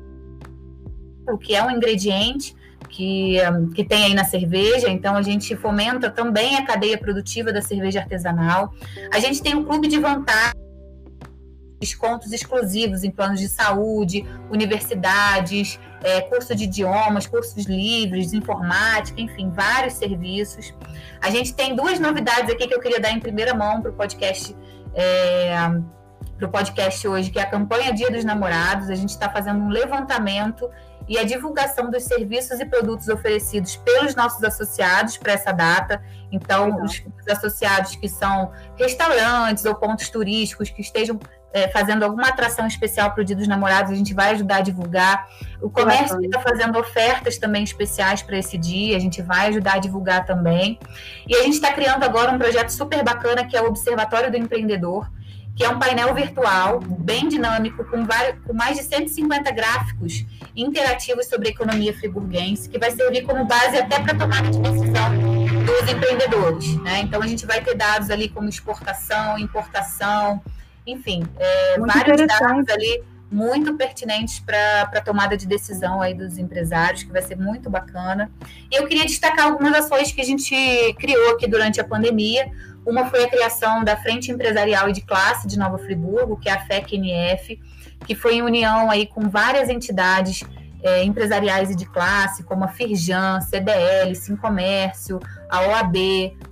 que 1.41 1.55
é 1.55 1.63
um 1.63 1.71
ingrediente 1.71 2.55
que, 2.87 3.37
que 3.73 3.83
tem 3.83 4.03
aí 4.03 4.13
na 4.13 4.25
cerveja, 4.25 4.89
então 4.89 5.15
a 5.15 5.23
gente 5.23 5.55
fomenta 5.55 6.11
também 6.11 6.57
a 6.57 6.63
cadeia 6.63 6.97
produtiva 6.97 7.51
da 7.51 7.63
cerveja 7.63 7.99
artesanal. 7.99 8.71
A 9.11 9.17
gente 9.17 9.41
tem 9.41 9.55
um 9.55 9.65
clube 9.65 9.87
de 9.87 9.97
vantagem 9.97 10.61
descontos 11.79 12.31
exclusivos 12.31 13.03
em 13.03 13.09
planos 13.09 13.39
de 13.39 13.49
saúde, 13.49 14.23
universidades, 14.51 15.79
é, 16.03 16.21
curso 16.21 16.55
de 16.55 16.63
idiomas, 16.63 17.27
cursos 17.27 17.65
livres, 17.65 18.33
informática, 18.33 19.19
enfim, 19.19 19.51
vários 19.51 19.93
serviços. 19.93 20.73
A 21.21 21.29
gente 21.29 21.53
tem 21.53 21.75
duas 21.75 21.99
novidades 21.99 22.49
aqui 22.49 22.67
que 22.67 22.73
eu 22.73 22.79
queria 22.79 22.99
dar 22.99 23.11
em 23.11 23.19
primeira 23.19 23.53
mão 23.53 23.81
para 23.81 23.91
o 23.91 23.93
podcast. 23.93 24.55
É, 24.93 25.55
para 26.37 26.47
o 26.47 26.51
podcast 26.51 27.07
hoje, 27.07 27.29
que 27.29 27.37
é 27.37 27.43
a 27.43 27.45
campanha 27.45 27.93
Dia 27.93 28.09
dos 28.09 28.25
Namorados. 28.25 28.89
A 28.89 28.95
gente 28.95 29.09
está 29.09 29.29
fazendo 29.29 29.59
um 29.59 29.69
levantamento 29.69 30.67
e 31.07 31.17
a 31.17 31.23
divulgação 31.23 31.91
dos 31.91 32.03
serviços 32.03 32.59
e 32.59 32.65
produtos 32.65 33.07
oferecidos 33.07 33.75
pelos 33.77 34.15
nossos 34.15 34.43
associados 34.43 35.17
para 35.17 35.33
essa 35.33 35.51
data. 35.51 36.01
Então, 36.31 36.81
os, 36.83 37.03
os 37.19 37.27
associados 37.27 37.95
que 37.95 38.09
são 38.09 38.51
restaurantes 38.75 39.65
ou 39.65 39.75
pontos 39.75 40.09
turísticos 40.09 40.69
que 40.69 40.81
estejam 40.81 41.19
é, 41.53 41.67
fazendo 41.67 42.03
alguma 42.03 42.29
atração 42.29 42.65
especial 42.65 43.11
para 43.11 43.21
o 43.21 43.25
Dia 43.25 43.35
dos 43.35 43.47
Namorados, 43.47 43.91
a 43.91 43.95
gente 43.95 44.13
vai 44.13 44.31
ajudar 44.31 44.57
a 44.57 44.61
divulgar. 44.61 45.27
O 45.61 45.69
comércio 45.69 46.19
está 46.21 46.39
fazendo 46.39 46.77
ofertas 46.79 47.37
também 47.37 47.63
especiais 47.63 48.21
para 48.21 48.37
esse 48.37 48.57
dia, 48.57 48.95
a 48.95 48.99
gente 48.99 49.21
vai 49.21 49.47
ajudar 49.47 49.75
a 49.75 49.79
divulgar 49.79 50.25
também. 50.25 50.79
E 51.27 51.35
a 51.35 51.43
gente 51.43 51.55
está 51.55 51.71
criando 51.71 52.03
agora 52.03 52.31
um 52.31 52.37
projeto 52.37 52.69
super 52.69 53.03
bacana 53.03 53.45
que 53.45 53.55
é 53.55 53.61
o 53.61 53.67
Observatório 53.67 54.31
do 54.31 54.37
Empreendedor, 54.37 55.09
que 55.55 55.65
é 55.65 55.69
um 55.69 55.77
painel 55.77 56.13
virtual 56.13 56.79
bem 56.79 57.27
dinâmico, 57.27 57.83
com, 57.85 58.05
vários, 58.05 58.41
com 58.45 58.53
mais 58.53 58.77
de 58.77 58.83
150 58.83 59.51
gráficos 59.51 60.25
interativos 60.55 61.27
sobre 61.27 61.49
economia 61.49 61.93
friburguense, 61.93 62.69
que 62.69 62.79
vai 62.79 62.91
servir 62.91 63.23
como 63.23 63.45
base 63.45 63.77
até 63.77 63.99
para 63.99 64.15
tomada 64.15 64.49
de 64.49 64.59
decisão 64.59 65.11
dos 65.65 65.91
empreendedores. 65.91 66.81
Né? 66.81 67.01
Então, 67.01 67.21
a 67.21 67.27
gente 67.27 67.45
vai 67.45 67.61
ter 67.61 67.75
dados 67.75 68.09
ali 68.09 68.29
como 68.29 68.47
exportação, 68.47 69.37
importação, 69.37 70.41
enfim, 70.91 71.23
é, 71.39 71.79
vários 71.79 72.27
dados 72.27 72.69
ali 72.69 73.03
muito 73.31 73.73
pertinentes 73.77 74.39
para 74.39 74.81
a 74.93 75.01
tomada 75.01 75.37
de 75.37 75.47
decisão 75.47 76.01
aí 76.01 76.13
dos 76.13 76.37
empresários, 76.37 77.03
que 77.03 77.11
vai 77.11 77.21
ser 77.21 77.37
muito 77.37 77.69
bacana. 77.69 78.29
E 78.69 78.75
eu 78.75 78.85
queria 78.85 79.05
destacar 79.05 79.45
algumas 79.45 79.73
ações 79.73 80.11
que 80.11 80.19
a 80.19 80.25
gente 80.25 80.53
criou 80.99 81.31
aqui 81.31 81.47
durante 81.47 81.79
a 81.79 81.83
pandemia. 81.83 82.51
Uma 82.85 83.05
foi 83.05 83.23
a 83.23 83.29
criação 83.29 83.83
da 83.85 83.95
Frente 83.95 84.31
Empresarial 84.31 84.89
e 84.89 84.91
de 84.91 85.01
Classe 85.01 85.47
de 85.47 85.57
Nova 85.57 85.77
Friburgo, 85.77 86.37
que 86.37 86.49
é 86.49 86.53
a 86.53 86.59
FECNF, 86.59 87.57
que 88.05 88.15
foi 88.15 88.35
em 88.35 88.41
união 88.41 88.91
aí 88.91 89.05
com 89.05 89.29
várias 89.29 89.69
entidades 89.69 90.43
é, 90.83 91.03
empresariais 91.03 91.69
e 91.69 91.75
de 91.75 91.85
classe, 91.85 92.43
como 92.43 92.63
a 92.63 92.67
Firjan, 92.67 93.39
CDL, 93.41 94.13
Comércio, 94.39 95.19
a 95.49 95.61
OAB, 95.61 95.95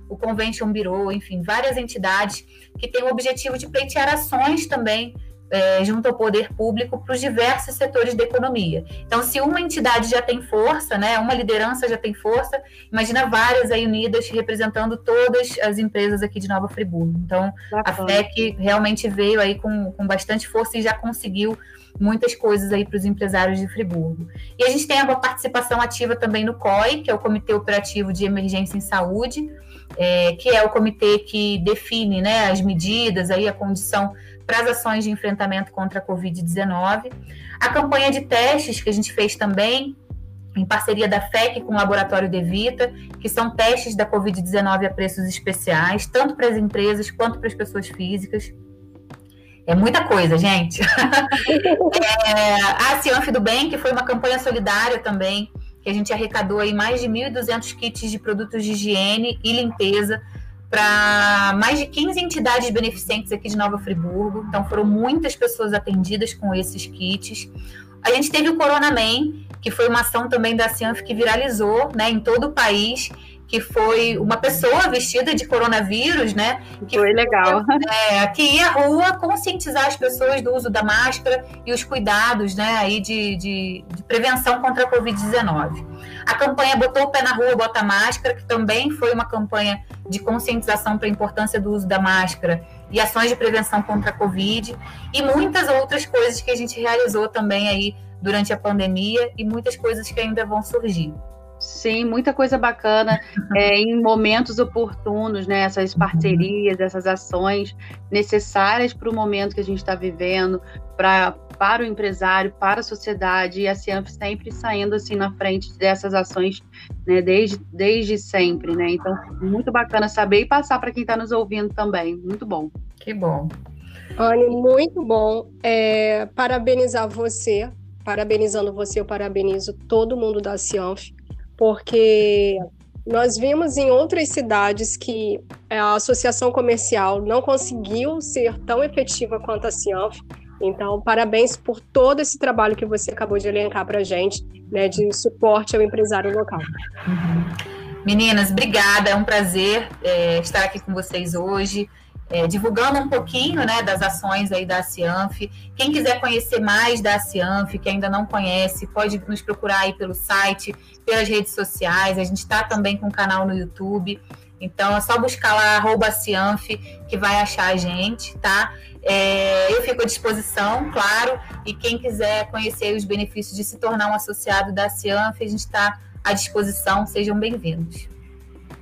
o 0.08 0.16
Convention 0.16 0.72
Bureau, 0.72 1.10
enfim, 1.10 1.42
várias 1.42 1.76
entidades 1.76 2.44
que 2.78 2.88
têm 2.88 3.02
o 3.02 3.10
objetivo 3.10 3.58
de 3.58 3.68
pleitear 3.68 4.08
ações 4.12 4.66
também 4.66 5.14
é, 5.50 5.84
junto 5.84 6.06
ao 6.06 6.14
poder 6.14 6.54
público 6.54 7.02
para 7.04 7.14
os 7.14 7.20
diversos 7.20 7.74
setores 7.74 8.14
da 8.14 8.22
economia. 8.22 8.84
Então, 9.04 9.22
se 9.22 9.40
uma 9.40 9.60
entidade 9.60 10.08
já 10.08 10.22
tem 10.22 10.40
força, 10.42 10.96
né, 10.96 11.18
uma 11.18 11.34
liderança 11.34 11.88
já 11.88 11.96
tem 11.96 12.14
força, 12.14 12.62
imagina 12.90 13.26
várias 13.26 13.70
aí 13.70 13.84
unidas 13.84 14.28
representando 14.28 14.96
todas 14.96 15.58
as 15.60 15.78
empresas 15.78 16.22
aqui 16.22 16.38
de 16.38 16.48
Nova 16.48 16.68
Friburgo. 16.68 17.18
Então, 17.24 17.52
Bacana. 17.70 18.04
a 18.04 18.06
FEC 18.06 18.56
realmente 18.58 19.08
veio 19.08 19.40
aí 19.40 19.56
com, 19.56 19.92
com 19.92 20.06
bastante 20.06 20.46
força 20.46 20.78
e 20.78 20.82
já 20.82 20.94
conseguiu 20.94 21.58
muitas 21.98 22.34
coisas 22.34 22.72
aí 22.72 22.84
para 22.84 22.96
os 22.96 23.04
empresários 23.04 23.58
de 23.58 23.68
Friburgo. 23.68 24.28
E 24.58 24.64
a 24.64 24.70
gente 24.70 24.86
tem 24.86 24.98
a 24.98 25.16
participação 25.16 25.80
ativa 25.80 26.14
também 26.16 26.44
no 26.44 26.54
COI, 26.54 27.02
que 27.02 27.10
é 27.10 27.14
o 27.14 27.18
Comitê 27.18 27.52
Operativo 27.52 28.12
de 28.12 28.24
Emergência 28.24 28.76
em 28.76 28.80
Saúde, 28.80 29.50
é, 29.96 30.34
que 30.34 30.48
é 30.48 30.62
o 30.62 30.68
comitê 30.68 31.18
que 31.18 31.58
define 31.58 32.22
né, 32.22 32.50
as 32.50 32.60
medidas, 32.60 33.30
aí 33.30 33.48
a 33.48 33.52
condição 33.52 34.14
para 34.46 34.60
as 34.60 34.68
ações 34.68 35.04
de 35.04 35.10
enfrentamento 35.10 35.72
contra 35.72 36.00
a 36.00 36.02
Covid-19. 36.02 37.12
A 37.60 37.68
campanha 37.68 38.10
de 38.10 38.22
testes 38.22 38.80
que 38.80 38.88
a 38.88 38.92
gente 38.92 39.12
fez 39.12 39.36
também, 39.36 39.96
em 40.56 40.64
parceria 40.64 41.06
da 41.06 41.20
FEC 41.20 41.60
com 41.60 41.72
o 41.72 41.76
Laboratório 41.76 42.28
Devita, 42.28 42.92
que 43.20 43.28
são 43.28 43.54
testes 43.54 43.94
da 43.94 44.04
Covid-19 44.04 44.86
a 44.86 44.90
preços 44.90 45.24
especiais, 45.26 46.06
tanto 46.06 46.34
para 46.34 46.48
as 46.48 46.56
empresas 46.56 47.10
quanto 47.10 47.38
para 47.38 47.48
as 47.48 47.54
pessoas 47.54 47.88
físicas. 47.88 48.52
É 49.66 49.74
muita 49.74 50.04
coisa, 50.04 50.36
gente. 50.36 50.80
é, 52.26 52.62
a 52.62 53.00
Cianf 53.00 53.28
do 53.28 53.40
Bem, 53.40 53.70
que 53.70 53.78
foi 53.78 53.92
uma 53.92 54.02
campanha 54.02 54.38
solidária 54.38 54.98
também, 54.98 55.50
que 55.82 55.88
a 55.88 55.92
gente 55.92 56.12
arrecadou 56.12 56.60
aí 56.60 56.72
mais 56.72 57.00
de 57.00 57.08
1.200 57.08 57.76
kits 57.76 58.10
de 58.10 58.18
produtos 58.18 58.64
de 58.64 58.72
higiene 58.72 59.38
e 59.42 59.52
limpeza 59.52 60.22
para 60.68 61.52
mais 61.58 61.78
de 61.78 61.86
15 61.86 62.20
entidades 62.20 62.70
beneficentes 62.70 63.32
aqui 63.32 63.48
de 63.48 63.56
Nova 63.56 63.78
Friburgo. 63.78 64.44
Então, 64.48 64.64
foram 64.64 64.84
muitas 64.84 65.34
pessoas 65.34 65.72
atendidas 65.72 66.32
com 66.32 66.54
esses 66.54 66.86
kits. 66.86 67.50
A 68.02 68.12
gente 68.12 68.30
teve 68.30 68.48
o 68.48 68.56
Corona 68.56 68.90
Man, 68.90 69.32
que 69.60 69.70
foi 69.70 69.88
uma 69.88 70.00
ação 70.00 70.28
também 70.28 70.56
da 70.56 70.68
Cianf 70.68 71.02
que 71.02 71.14
viralizou 71.14 71.90
né, 71.94 72.10
em 72.10 72.20
todo 72.20 72.44
o 72.44 72.52
país 72.52 73.10
que 73.50 73.60
foi 73.60 74.16
uma 74.16 74.36
pessoa 74.36 74.88
vestida 74.88 75.34
de 75.34 75.44
coronavírus, 75.44 76.32
né? 76.34 76.62
Que 76.86 76.96
foi 76.96 77.12
legal. 77.12 77.64
É, 78.10 78.26
que 78.28 78.42
ia 78.42 78.68
à 78.68 78.70
rua 78.70 79.12
conscientizar 79.14 79.86
as 79.86 79.96
pessoas 79.96 80.40
do 80.42 80.54
uso 80.54 80.70
da 80.70 80.82
máscara 80.82 81.44
e 81.66 81.72
os 81.72 81.82
cuidados, 81.82 82.54
né? 82.54 82.76
Aí 82.78 83.00
de, 83.00 83.36
de, 83.36 83.84
de 83.88 84.02
prevenção 84.04 84.60
contra 84.60 84.84
a 84.84 84.90
Covid-19. 84.90 85.84
A 86.26 86.34
campanha 86.34 86.76
Botou 86.76 87.04
o 87.04 87.08
Pé 87.08 87.22
na 87.22 87.32
Rua, 87.34 87.56
Bota 87.56 87.80
a 87.80 87.82
Máscara, 87.82 88.36
que 88.36 88.44
também 88.44 88.90
foi 88.90 89.12
uma 89.12 89.24
campanha 89.24 89.82
de 90.08 90.20
conscientização 90.20 90.96
para 90.98 91.08
a 91.08 91.10
importância 91.10 91.60
do 91.60 91.72
uso 91.72 91.88
da 91.88 91.98
máscara 91.98 92.62
e 92.90 93.00
ações 93.00 93.30
de 93.30 93.36
prevenção 93.36 93.82
contra 93.82 94.10
a 94.10 94.12
Covid 94.12 94.76
e 95.12 95.22
muitas 95.22 95.68
outras 95.68 96.06
coisas 96.06 96.40
que 96.40 96.50
a 96.50 96.56
gente 96.56 96.78
realizou 96.80 97.28
também 97.28 97.68
aí 97.68 97.96
durante 98.22 98.52
a 98.52 98.56
pandemia 98.56 99.32
e 99.36 99.44
muitas 99.44 99.76
coisas 99.76 100.10
que 100.10 100.20
ainda 100.20 100.44
vão 100.44 100.62
surgir. 100.62 101.12
Sim, 101.60 102.06
muita 102.06 102.32
coisa 102.32 102.56
bacana 102.56 103.20
é, 103.54 103.76
em 103.76 104.00
momentos 104.00 104.58
oportunos, 104.58 105.46
né? 105.46 105.60
Essas 105.60 105.94
parcerias, 105.94 106.80
essas 106.80 107.06
ações 107.06 107.76
necessárias 108.10 108.94
para 108.94 109.10
o 109.10 109.14
momento 109.14 109.54
que 109.54 109.60
a 109.60 109.64
gente 109.64 109.78
está 109.78 109.94
vivendo, 109.94 110.60
pra, 110.96 111.32
para 111.58 111.82
o 111.82 111.86
empresário, 111.86 112.52
para 112.58 112.80
a 112.80 112.82
sociedade, 112.82 113.60
e 113.60 113.68
a 113.68 113.74
Cianf 113.74 114.08
sempre 114.08 114.50
saindo 114.50 114.94
assim 114.94 115.14
na 115.14 115.30
frente 115.32 115.76
dessas 115.76 116.14
ações, 116.14 116.62
né? 117.06 117.20
Desde, 117.20 117.58
desde 117.70 118.16
sempre, 118.16 118.74
né? 118.74 118.92
Então, 118.92 119.14
muito 119.42 119.70
bacana 119.70 120.08
saber 120.08 120.40
e 120.40 120.46
passar 120.46 120.78
para 120.78 120.90
quem 120.90 121.02
está 121.02 121.14
nos 121.14 121.30
ouvindo 121.30 121.74
também. 121.74 122.16
Muito 122.16 122.46
bom. 122.46 122.70
Que 122.96 123.12
bom. 123.12 123.48
Anne, 124.16 124.48
muito 124.48 125.04
bom. 125.04 125.50
É, 125.62 126.24
parabenizar 126.34 127.06
você. 127.06 127.70
Parabenizando 128.02 128.72
você, 128.72 128.98
eu 128.98 129.04
parabenizo 129.04 129.74
todo 129.86 130.16
mundo 130.16 130.40
da 130.40 130.56
Cianf 130.56 131.10
porque 131.60 132.58
nós 133.06 133.36
vimos 133.36 133.76
em 133.76 133.90
outras 133.90 134.30
cidades 134.30 134.96
que 134.96 135.38
a 135.68 135.94
associação 135.94 136.50
comercial 136.50 137.20
não 137.20 137.42
conseguiu 137.42 138.22
ser 138.22 138.58
tão 138.60 138.82
efetiva 138.82 139.38
quanto 139.38 139.66
a 139.66 139.70
Cianf. 139.70 140.20
Então, 140.58 141.02
parabéns 141.02 141.58
por 141.58 141.78
todo 141.78 142.20
esse 142.20 142.38
trabalho 142.38 142.74
que 142.74 142.86
você 142.86 143.10
acabou 143.10 143.36
de 143.36 143.46
elencar 143.46 143.84
para 143.84 143.98
a 143.98 144.02
gente, 144.02 144.42
né, 144.72 144.88
de 144.88 145.12
suporte 145.14 145.76
ao 145.76 145.82
empresário 145.82 146.34
local. 146.34 146.60
Meninas, 148.06 148.50
obrigada, 148.50 149.10
é 149.10 149.14
um 149.14 149.24
prazer 149.24 149.86
é, 150.02 150.38
estar 150.38 150.64
aqui 150.64 150.80
com 150.80 150.94
vocês 150.94 151.34
hoje 151.34 151.90
é, 152.30 152.46
divulgando 152.46 153.00
um 153.00 153.08
pouquinho 153.08 153.66
né, 153.66 153.82
das 153.82 154.00
ações 154.00 154.52
aí 154.52 154.64
da 154.64 154.82
Cianf. 154.82 155.40
Quem 155.76 155.92
quiser 155.92 156.20
conhecer 156.20 156.60
mais 156.60 157.00
da 157.00 157.18
Cianf, 157.18 157.72
que 157.74 157.88
ainda 157.88 158.08
não 158.08 158.24
conhece, 158.24 158.86
pode 158.86 159.20
nos 159.26 159.42
procurar 159.42 159.80
aí 159.80 159.92
pelo 159.92 160.14
site, 160.14 160.74
pelas 161.04 161.28
redes 161.28 161.52
sociais. 161.52 162.16
A 162.16 162.24
gente 162.24 162.38
está 162.38 162.62
também 162.62 162.96
com 162.96 163.08
um 163.08 163.10
canal 163.10 163.46
no 163.46 163.54
YouTube. 163.54 164.20
Então 164.60 164.96
é 164.96 165.00
só 165.00 165.18
buscar 165.18 165.54
lá 165.54 165.76
arroba 165.76 166.12
Cianf 166.12 166.68
que 167.08 167.16
vai 167.16 167.40
achar 167.40 167.72
a 167.72 167.76
gente, 167.76 168.38
tá? 168.38 168.74
É, 169.02 169.72
eu 169.74 169.82
fico 169.82 170.02
à 170.02 170.04
disposição, 170.04 170.90
claro, 170.92 171.40
e 171.64 171.72
quem 171.72 171.98
quiser 171.98 172.50
conhecer 172.50 172.94
os 172.94 173.04
benefícios 173.04 173.56
de 173.56 173.64
se 173.64 173.78
tornar 173.78 174.10
um 174.10 174.14
associado 174.14 174.72
da 174.72 174.90
Cianf, 174.90 175.40
a 175.40 175.46
gente 175.46 175.60
está 175.60 175.98
à 176.22 176.34
disposição, 176.34 177.06
sejam 177.06 177.38
bem-vindos. 177.38 178.10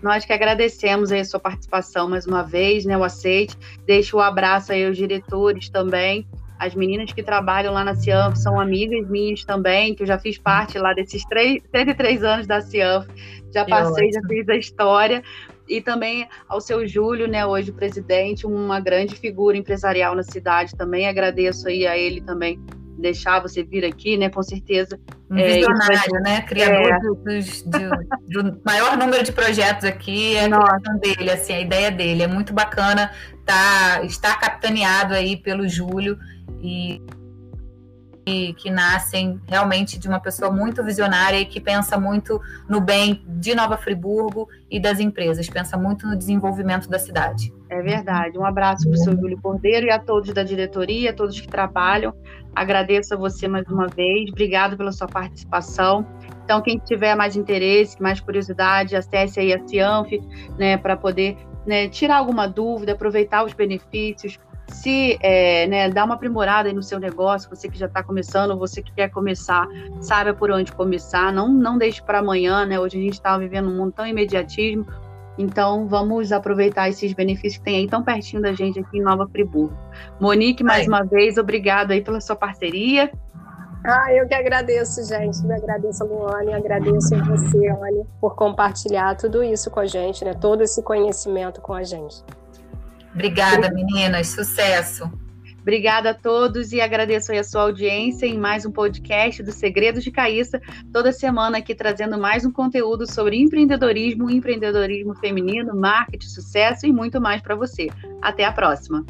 Nós 0.02 0.24
que 0.24 0.32
agradecemos 0.32 1.10
aí 1.10 1.20
a 1.20 1.24
sua 1.24 1.40
participação 1.40 2.08
mais 2.08 2.26
uma 2.26 2.42
vez, 2.42 2.84
né, 2.84 2.96
o 2.96 3.04
aceite. 3.04 3.56
Deixo 3.84 4.16
o 4.16 4.20
um 4.20 4.22
abraço 4.22 4.72
aí 4.72 4.86
aos 4.86 4.96
diretores 4.96 5.68
também. 5.68 6.26
As 6.58 6.74
meninas 6.74 7.12
que 7.12 7.22
trabalham 7.22 7.72
lá 7.72 7.84
na 7.84 7.94
Cianf 7.94 8.36
são 8.36 8.60
amigas 8.60 9.08
minhas 9.08 9.44
também, 9.44 9.94
que 9.94 10.02
eu 10.02 10.06
já 10.06 10.18
fiz 10.18 10.38
parte 10.38 10.76
lá 10.78 10.92
desses 10.92 11.24
três, 11.24 11.62
33 11.70 12.24
anos 12.24 12.46
da 12.46 12.60
Cianf. 12.60 13.06
Já 13.54 13.64
passei, 13.64 14.12
já 14.12 14.20
fiz 14.26 14.48
a 14.48 14.56
história. 14.56 15.22
E 15.68 15.80
também 15.80 16.26
ao 16.48 16.60
seu 16.60 16.86
Júlio, 16.86 17.28
né, 17.28 17.44
hoje 17.44 17.70
presidente, 17.70 18.46
uma 18.46 18.80
grande 18.80 19.14
figura 19.14 19.56
empresarial 19.56 20.14
na 20.14 20.22
cidade 20.22 20.74
também. 20.74 21.06
Agradeço 21.06 21.68
aí 21.68 21.86
a 21.86 21.96
ele 21.96 22.20
também 22.20 22.58
deixar 22.98 23.40
você 23.40 23.62
vir 23.62 23.84
aqui, 23.84 24.16
né? 24.16 24.28
Com 24.28 24.42
certeza 24.42 24.98
Um 25.30 25.38
é, 25.38 25.54
visionário, 25.54 26.20
né? 26.22 26.40
Criador 26.42 26.92
é. 26.92 26.98
do, 26.98 27.14
do, 27.14 28.52
do, 28.52 28.60
maior 28.64 28.96
número 28.96 29.22
de 29.22 29.32
projetos 29.32 29.84
aqui, 29.84 30.36
é 30.36 30.46
a 30.46 30.92
dele, 31.00 31.30
assim, 31.30 31.54
a 31.54 31.60
ideia 31.60 31.90
dele. 31.90 32.22
É 32.22 32.26
muito 32.26 32.52
bacana 32.52 33.10
tá, 33.44 34.02
estar 34.04 34.38
capitaneado 34.38 35.14
aí 35.14 35.36
pelo 35.36 35.68
Júlio 35.68 36.18
e 36.60 37.00
que, 38.56 38.70
nascem 38.70 39.40
realmente 39.46 39.98
de 39.98 40.08
uma 40.08 40.20
pessoa 40.20 40.50
muito 40.50 40.84
visionária 40.84 41.38
e 41.38 41.46
que 41.46 41.60
pensa 41.60 41.98
muito 41.98 42.40
no 42.68 42.80
bem 42.80 43.24
de 43.26 43.54
Nova 43.54 43.76
Friburgo 43.76 44.48
e 44.70 44.78
das 44.78 45.00
empresas, 45.00 45.48
pensa 45.48 45.76
muito 45.76 46.06
no 46.06 46.16
desenvolvimento 46.16 46.88
da 46.88 46.98
cidade. 46.98 47.52
É 47.70 47.82
verdade. 47.82 48.38
Um 48.38 48.44
abraço 48.44 48.84
para 48.84 48.94
o 48.94 48.96
seu 48.96 49.16
Júlio 49.16 49.38
Cordeiro 49.40 49.86
e 49.86 49.90
a 49.90 49.98
todos 49.98 50.32
da 50.32 50.42
diretoria, 50.42 51.10
a 51.10 51.12
todos 51.12 51.38
que 51.40 51.48
trabalham. 51.48 52.14
Agradeço 52.54 53.14
a 53.14 53.16
você 53.16 53.46
mais 53.46 53.66
uma 53.68 53.86
vez. 53.86 54.30
Obrigado 54.30 54.76
pela 54.76 54.92
sua 54.92 55.06
participação. 55.06 56.06
Então, 56.44 56.60
quem 56.62 56.78
tiver 56.78 57.14
mais 57.14 57.36
interesse, 57.36 58.00
mais 58.00 58.20
curiosidade, 58.20 58.96
acesse 58.96 59.38
aí 59.38 59.52
a 59.52 59.66
Cianf, 59.66 60.10
né, 60.58 60.76
para 60.76 60.96
poder 60.96 61.36
né, 61.66 61.88
tirar 61.88 62.16
alguma 62.16 62.48
dúvida, 62.48 62.92
aproveitar 62.92 63.44
os 63.44 63.52
benefícios, 63.52 64.38
se 64.68 65.18
é, 65.22 65.66
né, 65.66 65.88
dar 65.88 66.04
uma 66.04 66.14
aprimorada 66.14 66.72
no 66.72 66.82
seu 66.82 66.98
negócio, 66.98 67.48
você 67.48 67.68
que 67.68 67.78
já 67.78 67.86
está 67.86 68.02
começando, 68.02 68.56
você 68.58 68.82
que 68.82 68.92
quer 68.92 69.08
começar, 69.10 69.66
saiba 70.00 70.34
por 70.34 70.50
onde 70.50 70.72
começar, 70.72 71.32
não, 71.32 71.48
não 71.48 71.78
deixe 71.78 72.02
para 72.02 72.18
amanhã, 72.18 72.66
né? 72.66 72.78
Hoje 72.78 72.98
a 72.98 73.00
gente 73.00 73.14
está 73.14 73.36
vivendo 73.38 73.68
um 73.68 73.76
mundo 73.76 73.92
tão 73.92 74.06
imediatismo, 74.06 74.86
então 75.38 75.86
vamos 75.86 76.32
aproveitar 76.32 76.88
esses 76.88 77.12
benefícios 77.12 77.58
que 77.58 77.64
tem 77.64 77.76
aí 77.76 77.86
tão 77.86 78.02
pertinho 78.02 78.42
da 78.42 78.52
gente 78.52 78.80
aqui 78.80 78.98
em 78.98 79.02
Nova 79.02 79.26
Friburgo. 79.28 79.76
Monique, 80.20 80.64
mais 80.64 80.80
Ai. 80.80 80.88
uma 80.88 81.04
vez, 81.04 81.38
obrigado 81.38 81.92
aí 81.92 82.02
pela 82.02 82.20
sua 82.20 82.34
parceria. 82.36 83.10
Ah, 83.84 84.12
eu 84.12 84.26
que 84.26 84.34
agradeço, 84.34 85.02
gente. 85.06 85.42
Eu 85.44 85.54
agradeço 85.54 86.02
a 86.02 86.06
Luane, 86.06 86.52
agradeço 86.52 87.14
a 87.14 87.22
você, 87.22 87.68
Anne, 87.68 88.04
por 88.20 88.34
compartilhar 88.34 89.16
tudo 89.16 89.42
isso 89.42 89.70
com 89.70 89.80
a 89.80 89.86
gente, 89.86 90.24
né? 90.24 90.34
Todo 90.34 90.62
esse 90.62 90.82
conhecimento 90.82 91.60
com 91.60 91.72
a 91.72 91.84
gente. 91.84 92.22
Obrigada, 93.14 93.70
meninas. 93.70 94.28
Sucesso. 94.28 95.10
Obrigada 95.60 96.10
a 96.10 96.14
todos 96.14 96.72
e 96.72 96.80
agradeço 96.80 97.32
a 97.32 97.44
sua 97.44 97.62
audiência 97.62 98.26
em 98.26 98.38
mais 98.38 98.64
um 98.64 98.72
podcast 98.72 99.42
do 99.42 99.52
Segredos 99.52 100.02
de 100.02 100.10
Caíssa, 100.10 100.60
toda 100.92 101.12
semana 101.12 101.58
aqui 101.58 101.74
trazendo 101.74 102.18
mais 102.18 102.44
um 102.44 102.50
conteúdo 102.50 103.10
sobre 103.10 103.36
empreendedorismo, 103.36 104.30
empreendedorismo 104.30 105.14
feminino, 105.16 105.76
marketing, 105.76 106.28
sucesso 106.28 106.86
e 106.86 106.92
muito 106.92 107.20
mais 107.20 107.42
para 107.42 107.54
você. 107.54 107.88
Até 108.22 108.44
a 108.44 108.52
próxima. 108.52 109.04